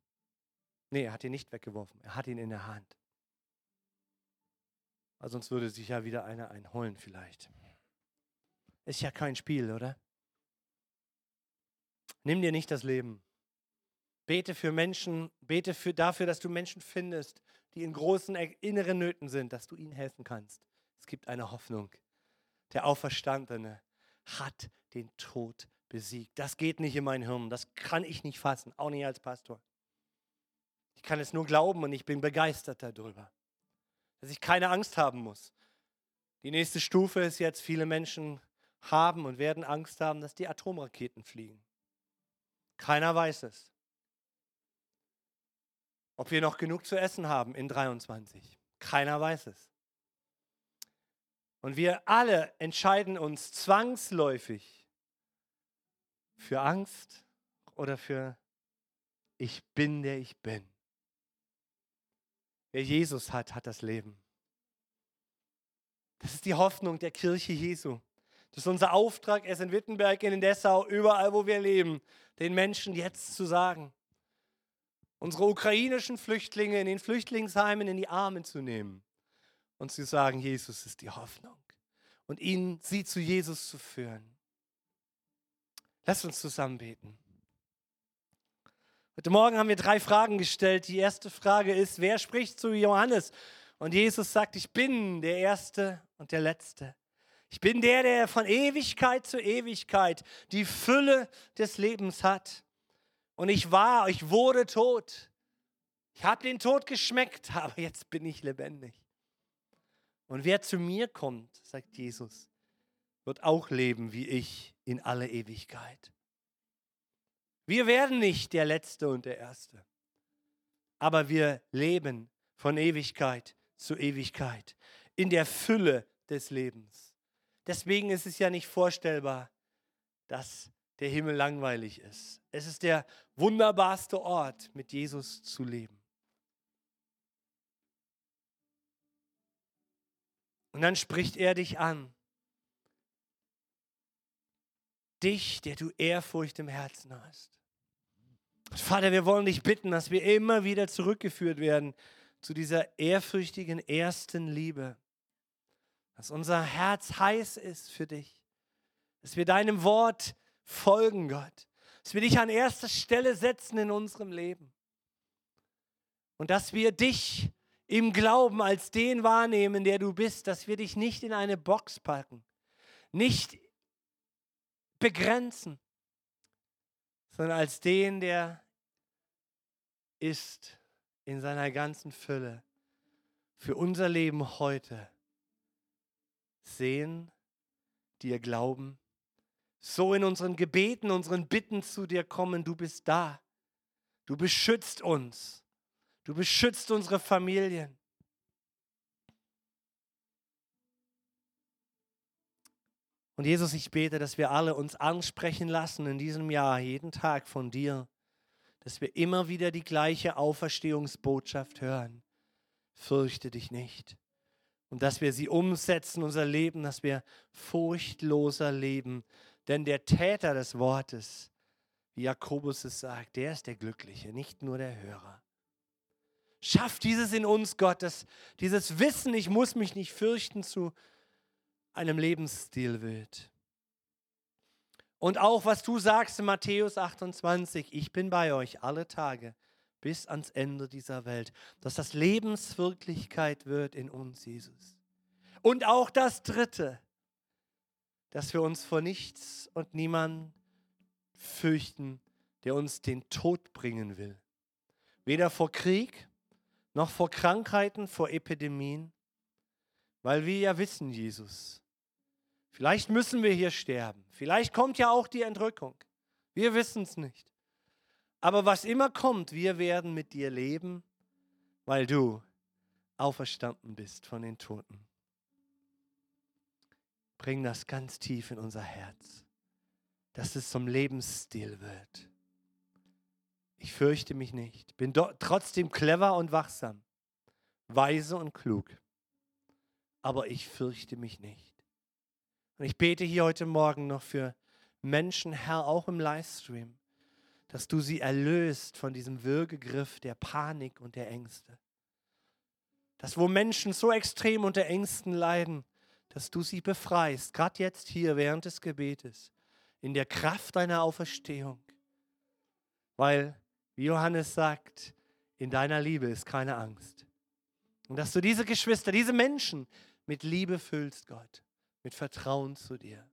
Nee, 0.90 1.04
er 1.04 1.12
hat 1.14 1.24
ihn 1.24 1.30
nicht 1.30 1.50
weggeworfen. 1.50 1.98
Er 2.02 2.14
hat 2.14 2.26
ihn 2.26 2.36
in 2.36 2.50
der 2.50 2.66
Hand. 2.66 2.98
Weil 5.18 5.30
sonst 5.30 5.50
würde 5.50 5.70
sich 5.70 5.88
ja 5.88 6.04
wieder 6.04 6.26
einer 6.26 6.50
einholen 6.50 6.98
vielleicht. 6.98 7.50
Ist 8.84 9.00
ja 9.00 9.10
kein 9.10 9.34
Spiel, 9.34 9.72
oder? 9.72 9.98
Nimm 12.22 12.42
dir 12.42 12.52
nicht 12.52 12.70
das 12.70 12.82
Leben. 12.82 13.22
Bete 14.26 14.54
für 14.54 14.72
Menschen, 14.72 15.30
bete 15.40 15.72
für, 15.72 15.94
dafür, 15.94 16.26
dass 16.26 16.38
du 16.38 16.50
Menschen 16.50 16.82
findest, 16.82 17.40
die 17.72 17.82
in 17.82 17.94
großen 17.94 18.36
inneren 18.36 18.98
Nöten 18.98 19.30
sind, 19.30 19.54
dass 19.54 19.66
du 19.66 19.74
ihnen 19.74 19.92
helfen 19.92 20.22
kannst. 20.22 20.60
Es 20.98 21.06
gibt 21.06 21.28
eine 21.28 21.50
Hoffnung. 21.50 21.90
Der 22.74 22.84
Auferstandene 22.84 23.80
hat 24.26 24.70
den 24.92 25.10
Tod 25.16 25.66
besiegt. 25.92 26.38
Das 26.38 26.56
geht 26.56 26.80
nicht 26.80 26.96
in 26.96 27.04
mein 27.04 27.22
Hirn. 27.22 27.50
Das 27.50 27.72
kann 27.74 28.02
ich 28.02 28.24
nicht 28.24 28.38
fassen, 28.38 28.72
auch 28.78 28.88
nicht 28.88 29.04
als 29.04 29.20
Pastor. 29.20 29.60
Ich 30.96 31.02
kann 31.02 31.20
es 31.20 31.34
nur 31.34 31.44
glauben 31.44 31.84
und 31.84 31.92
ich 31.92 32.06
bin 32.06 32.22
begeistert 32.22 32.82
darüber, 32.82 33.30
dass 34.20 34.30
ich 34.30 34.40
keine 34.40 34.70
Angst 34.70 34.96
haben 34.96 35.18
muss. 35.18 35.52
Die 36.42 36.50
nächste 36.50 36.80
Stufe 36.80 37.20
ist 37.20 37.38
jetzt, 37.38 37.60
viele 37.60 37.84
Menschen 37.84 38.40
haben 38.80 39.26
und 39.26 39.38
werden 39.38 39.64
Angst 39.64 40.00
haben, 40.00 40.22
dass 40.22 40.34
die 40.34 40.48
Atomraketen 40.48 41.22
fliegen. 41.22 41.62
Keiner 42.78 43.14
weiß 43.14 43.42
es. 43.44 43.70
Ob 46.16 46.30
wir 46.30 46.40
noch 46.40 46.56
genug 46.56 46.86
zu 46.86 46.98
essen 46.98 47.28
haben 47.28 47.54
in 47.54 47.68
23. 47.68 48.58
Keiner 48.78 49.20
weiß 49.20 49.48
es. 49.48 49.70
Und 51.60 51.76
wir 51.76 52.08
alle 52.08 52.52
entscheiden 52.58 53.18
uns 53.18 53.52
zwangsläufig 53.52 54.81
für 56.42 56.60
Angst 56.60 57.24
oder 57.74 57.96
für 57.96 58.36
ich 59.38 59.64
bin, 59.74 60.02
der 60.02 60.18
ich 60.18 60.36
bin? 60.38 60.68
Wer 62.72 62.82
Jesus 62.82 63.32
hat, 63.32 63.54
hat 63.54 63.66
das 63.66 63.82
Leben. 63.82 64.16
Das 66.18 66.34
ist 66.34 66.44
die 66.44 66.54
Hoffnung 66.54 66.98
der 66.98 67.10
Kirche 67.10 67.52
Jesu. 67.52 68.00
Das 68.52 68.64
ist 68.64 68.66
unser 68.66 68.92
Auftrag, 68.92 69.46
es 69.46 69.60
in 69.60 69.72
Wittenberg, 69.72 70.22
in 70.22 70.40
Dessau, 70.40 70.86
überall, 70.86 71.32
wo 71.32 71.46
wir 71.46 71.58
leben, 71.58 72.00
den 72.38 72.54
Menschen 72.54 72.94
jetzt 72.94 73.34
zu 73.34 73.44
sagen. 73.44 73.92
Unsere 75.18 75.44
ukrainischen 75.44 76.18
Flüchtlinge 76.18 76.80
in 76.80 76.86
den 76.86 76.98
Flüchtlingsheimen 76.98 77.88
in 77.88 77.96
die 77.96 78.08
Arme 78.08 78.42
zu 78.42 78.60
nehmen 78.60 79.02
und 79.78 79.90
zu 79.90 80.04
sagen, 80.04 80.38
Jesus 80.38 80.86
ist 80.86 81.00
die 81.00 81.10
Hoffnung. 81.10 81.56
Und 82.26 82.40
ihnen, 82.40 82.78
sie 82.82 83.04
zu 83.04 83.20
Jesus 83.20 83.68
zu 83.68 83.78
führen. 83.78 84.24
Lass 86.04 86.24
uns 86.24 86.40
zusammen 86.40 86.78
beten. 86.78 87.16
Heute 89.16 89.30
Morgen 89.30 89.56
haben 89.56 89.68
wir 89.68 89.76
drei 89.76 90.00
Fragen 90.00 90.36
gestellt. 90.36 90.88
Die 90.88 90.98
erste 90.98 91.30
Frage 91.30 91.72
ist, 91.72 92.00
wer 92.00 92.18
spricht 92.18 92.58
zu 92.58 92.72
Johannes? 92.72 93.30
Und 93.78 93.94
Jesus 93.94 94.32
sagt, 94.32 94.56
ich 94.56 94.72
bin 94.72 95.22
der 95.22 95.38
Erste 95.38 96.02
und 96.18 96.32
der 96.32 96.40
Letzte. 96.40 96.96
Ich 97.50 97.60
bin 97.60 97.80
der, 97.80 98.02
der 98.02 98.26
von 98.26 98.46
Ewigkeit 98.46 99.26
zu 99.26 99.38
Ewigkeit 99.38 100.24
die 100.50 100.64
Fülle 100.64 101.28
des 101.56 101.78
Lebens 101.78 102.24
hat. 102.24 102.64
Und 103.36 103.48
ich 103.48 103.70
war, 103.70 104.08
ich 104.08 104.28
wurde 104.28 104.66
tot. 104.66 105.30
Ich 106.14 106.24
habe 106.24 106.42
den 106.42 106.58
Tod 106.58 106.86
geschmeckt, 106.86 107.50
aber 107.54 107.80
jetzt 107.80 108.10
bin 108.10 108.26
ich 108.26 108.42
lebendig. 108.42 108.94
Und 110.26 110.44
wer 110.44 110.62
zu 110.62 110.78
mir 110.78 111.06
kommt, 111.06 111.54
sagt 111.62 111.96
Jesus, 111.96 112.48
wird 113.24 113.42
auch 113.42 113.70
leben 113.70 114.12
wie 114.12 114.28
ich 114.28 114.74
in 114.84 115.00
alle 115.00 115.28
Ewigkeit. 115.28 116.12
Wir 117.66 117.86
werden 117.86 118.18
nicht 118.18 118.52
der 118.52 118.64
Letzte 118.64 119.08
und 119.08 119.24
der 119.24 119.38
Erste, 119.38 119.84
aber 120.98 121.28
wir 121.28 121.62
leben 121.70 122.30
von 122.56 122.76
Ewigkeit 122.76 123.56
zu 123.76 123.96
Ewigkeit 123.96 124.76
in 125.16 125.30
der 125.30 125.46
Fülle 125.46 126.06
des 126.28 126.50
Lebens. 126.50 127.14
Deswegen 127.66 128.10
ist 128.10 128.26
es 128.26 128.38
ja 128.38 128.50
nicht 128.50 128.66
vorstellbar, 128.66 129.50
dass 130.28 130.70
der 130.98 131.08
Himmel 131.08 131.34
langweilig 131.34 132.00
ist. 132.00 132.40
Es 132.50 132.66
ist 132.66 132.82
der 132.82 133.06
wunderbarste 133.36 134.20
Ort, 134.20 134.70
mit 134.74 134.92
Jesus 134.92 135.42
zu 135.42 135.64
leben. 135.64 136.00
Und 140.72 140.80
dann 140.80 140.96
spricht 140.96 141.36
er 141.36 141.54
dich 141.54 141.78
an. 141.78 142.12
Dich, 145.22 145.60
der 145.60 145.76
du 145.76 145.90
Ehrfurcht 145.98 146.58
im 146.58 146.68
Herzen 146.68 147.14
hast. 147.24 147.58
Vater, 148.74 149.12
wir 149.12 149.24
wollen 149.26 149.46
dich 149.46 149.62
bitten, 149.62 149.90
dass 149.90 150.10
wir 150.10 150.22
immer 150.22 150.64
wieder 150.64 150.88
zurückgeführt 150.88 151.58
werden 151.58 151.94
zu 152.40 152.54
dieser 152.54 152.98
ehrfürchtigen 152.98 153.78
ersten 153.78 154.48
Liebe. 154.48 154.96
Dass 156.16 156.30
unser 156.30 156.62
Herz 156.62 157.18
heiß 157.18 157.56
ist 157.56 157.90
für 157.90 158.06
dich. 158.06 158.42
Dass 159.20 159.36
wir 159.36 159.44
deinem 159.44 159.82
Wort 159.82 160.34
folgen, 160.64 161.28
Gott. 161.28 161.68
Dass 162.02 162.14
wir 162.14 162.20
dich 162.20 162.38
an 162.38 162.48
erster 162.48 162.88
Stelle 162.88 163.36
setzen 163.36 163.78
in 163.78 163.90
unserem 163.90 164.32
Leben. 164.32 164.72
Und 166.36 166.50
dass 166.50 166.72
wir 166.72 166.90
dich 166.92 167.50
im 167.86 168.12
Glauben 168.12 168.62
als 168.62 168.90
den 168.90 169.22
wahrnehmen, 169.22 169.84
der 169.84 169.98
du 169.98 170.12
bist, 170.12 170.46
dass 170.46 170.66
wir 170.66 170.76
dich 170.76 170.96
nicht 170.96 171.22
in 171.22 171.32
eine 171.32 171.56
Box 171.56 172.00
packen, 172.00 172.42
nicht 173.12 173.58
begrenzen, 175.02 175.78
sondern 177.36 177.58
als 177.58 177.80
den, 177.80 178.20
der 178.20 178.64
ist 180.18 180.78
in 181.24 181.40
seiner 181.40 181.70
ganzen 181.70 182.12
Fülle 182.12 182.62
für 183.56 183.74
unser 183.74 184.08
Leben 184.08 184.58
heute 184.58 185.10
sehen, 186.62 187.30
dir 188.22 188.38
glauben, 188.38 188.98
so 189.80 190.14
in 190.14 190.22
unseren 190.22 190.54
Gebeten, 190.54 191.10
unseren 191.10 191.48
Bitten 191.48 191.82
zu 191.82 192.06
dir 192.06 192.22
kommen, 192.22 192.62
du 192.62 192.76
bist 192.76 193.08
da. 193.08 193.42
Du 194.26 194.36
beschützt 194.36 195.02
uns. 195.02 195.64
Du 196.22 196.34
beschützt 196.34 196.92
unsere 196.92 197.18
Familien. 197.18 197.98
Und 203.36 203.46
Jesus, 203.46 203.72
ich 203.72 203.90
bete, 203.90 204.18
dass 204.18 204.36
wir 204.38 204.50
alle 204.50 204.74
uns 204.74 204.94
ansprechen 204.96 205.68
lassen 205.68 206.06
in 206.06 206.18
diesem 206.18 206.50
Jahr, 206.50 206.78
jeden 206.78 207.12
Tag 207.12 207.48
von 207.48 207.70
dir, 207.70 208.08
dass 208.80 209.00
wir 209.00 209.14
immer 209.16 209.48
wieder 209.48 209.70
die 209.70 209.84
gleiche 209.84 210.36
Auferstehungsbotschaft 210.36 211.80
hören. 211.80 212.22
Fürchte 212.92 213.50
dich 213.50 213.70
nicht. 213.70 214.16
Und 214.90 215.02
dass 215.02 215.20
wir 215.20 215.32
sie 215.32 215.48
umsetzen, 215.48 216.22
unser 216.22 216.44
Leben, 216.44 216.82
dass 216.82 217.02
wir 217.02 217.22
furchtloser 217.50 218.70
leben. 218.70 219.24
Denn 219.68 219.84
der 219.84 220.04
Täter 220.04 220.52
des 220.52 220.78
Wortes, 220.78 221.50
wie 222.14 222.22
Jakobus 222.22 222.84
es 222.84 223.00
sagt, 223.00 223.36
der 223.36 223.52
ist 223.52 223.66
der 223.66 223.76
Glückliche, 223.76 224.32
nicht 224.32 224.62
nur 224.62 224.76
der 224.76 225.00
Hörer. 225.00 225.42
Schaff 226.60 226.98
dieses 226.98 227.32
in 227.32 227.46
uns, 227.46 227.76
Gott, 227.76 228.02
dass 228.02 228.26
dieses 228.60 228.98
Wissen, 228.98 229.32
ich 229.32 229.48
muss 229.48 229.74
mich 229.74 229.94
nicht 229.94 230.12
fürchten, 230.12 230.62
zu 230.62 230.92
einem 231.92 232.18
Lebensstil 232.18 233.02
wird. 233.02 233.50
Und 235.18 235.38
auch 235.38 235.64
was 235.64 235.82
du 235.82 235.98
sagst 235.98 236.38
in 236.38 236.46
Matthäus 236.46 236.98
28, 236.98 237.92
ich 237.92 238.12
bin 238.12 238.30
bei 238.30 238.54
euch 238.54 238.82
alle 238.82 239.06
Tage 239.06 239.54
bis 240.00 240.26
ans 240.26 240.50
Ende 240.50 240.88
dieser 240.88 241.24
Welt, 241.24 241.52
dass 241.80 241.94
das 241.94 242.12
Lebenswirklichkeit 242.12 243.66
wird 243.66 243.94
in 243.94 244.10
uns, 244.10 244.44
Jesus. 244.44 244.96
Und 245.62 245.86
auch 245.86 246.10
das 246.10 246.42
Dritte, 246.42 247.00
dass 248.30 248.52
wir 248.52 248.62
uns 248.62 248.84
vor 248.84 249.00
nichts 249.00 249.70
und 249.74 249.94
niemandem 249.94 250.52
fürchten, 251.36 252.20
der 252.64 252.74
uns 252.74 253.02
den 253.02 253.28
Tod 253.28 253.72
bringen 253.72 254.16
will. 254.16 254.38
Weder 255.24 255.50
vor 255.50 255.70
Krieg, 255.70 256.28
noch 256.94 257.10
vor 257.10 257.30
Krankheiten, 257.30 258.08
vor 258.08 258.30
Epidemien, 258.30 259.12
weil 260.22 260.46
wir 260.46 260.58
ja 260.58 260.78
wissen, 260.78 261.12
Jesus, 261.12 261.81
vielleicht 262.72 263.08
müssen 263.08 263.42
wir 263.42 263.52
hier 263.52 263.70
sterben, 263.70 264.24
vielleicht 264.30 264.74
kommt 264.74 264.98
ja 264.98 265.10
auch 265.10 265.28
die 265.28 265.42
Entrückung, 265.42 265.94
wir 266.54 266.74
wissen 266.74 267.02
es 267.02 267.16
nicht. 267.16 267.46
Aber 268.40 268.64
was 268.64 268.84
immer 268.84 269.08
kommt, 269.08 269.52
wir 269.52 269.78
werden 269.78 270.14
mit 270.14 270.32
dir 270.32 270.50
leben, 270.50 271.04
weil 271.84 272.06
du 272.06 272.42
auferstanden 273.16 273.94
bist 273.94 274.26
von 274.26 274.42
den 274.42 274.58
Toten. 274.58 275.06
Bring 277.38 277.62
das 277.62 277.86
ganz 277.86 278.18
tief 278.18 278.50
in 278.50 278.58
unser 278.58 278.82
Herz, 278.82 279.44
dass 280.32 280.56
es 280.56 280.70
zum 280.70 280.88
Lebensstil 280.88 281.80
wird. 281.80 282.28
Ich 283.78 283.92
fürchte 283.92 284.34
mich 284.34 284.52
nicht, 284.52 284.96
bin 284.96 285.12
trotzdem 285.12 285.90
clever 285.90 286.36
und 286.36 286.52
wachsam, 286.52 287.02
weise 287.88 288.36
und 288.36 288.52
klug, 288.52 288.96
aber 290.20 290.48
ich 290.48 290.68
fürchte 290.68 291.16
mich 291.16 291.40
nicht. 291.40 291.71
Und 292.78 292.86
ich 292.86 292.96
bete 292.96 293.24
hier 293.24 293.44
heute 293.44 293.66
Morgen 293.66 294.06
noch 294.06 294.22
für 294.22 294.54
Menschen, 295.02 295.52
Herr, 295.52 295.86
auch 295.86 296.08
im 296.08 296.20
Livestream, 296.20 296.94
dass 297.68 297.88
du 297.88 298.00
sie 298.00 298.20
erlöst 298.20 298.96
von 298.96 299.12
diesem 299.12 299.42
Würgegriff 299.42 300.20
der 300.20 300.34
Panik 300.34 301.00
und 301.00 301.16
der 301.16 301.30
Ängste. 301.30 301.78
Dass 303.18 303.36
wo 303.36 303.48
Menschen 303.48 303.92
so 303.92 304.12
extrem 304.12 304.64
unter 304.64 304.86
Ängsten 304.86 305.32
leiden, 305.32 305.84
dass 306.28 306.50
du 306.50 306.62
sie 306.62 306.80
befreist, 306.80 307.52
gerade 307.52 307.82
jetzt 307.82 308.08
hier 308.08 308.36
während 308.36 308.64
des 308.64 308.80
Gebetes, 308.80 309.52
in 310.00 310.14
der 310.14 310.26
Kraft 310.26 310.76
deiner 310.76 311.02
Auferstehung. 311.02 311.80
Weil 313.16 313.60
wie 313.94 314.04
Johannes 314.04 314.54
sagt, 314.54 315.14
in 315.58 315.70
deiner 315.70 316.00
Liebe 316.00 316.26
ist 316.26 316.46
keine 316.46 316.76
Angst. 316.76 317.26
Und 318.08 318.16
dass 318.16 318.32
du 318.32 318.40
diese 318.40 318.64
Geschwister, 318.64 319.12
diese 319.12 319.32
Menschen 319.32 319.86
mit 320.26 320.42
Liebe 320.42 320.78
füllst, 320.78 321.26
Gott, 321.26 321.62
mit 322.02 322.14
Vertrauen 322.14 322.76
zu 322.76 322.96
dir. 322.96 323.24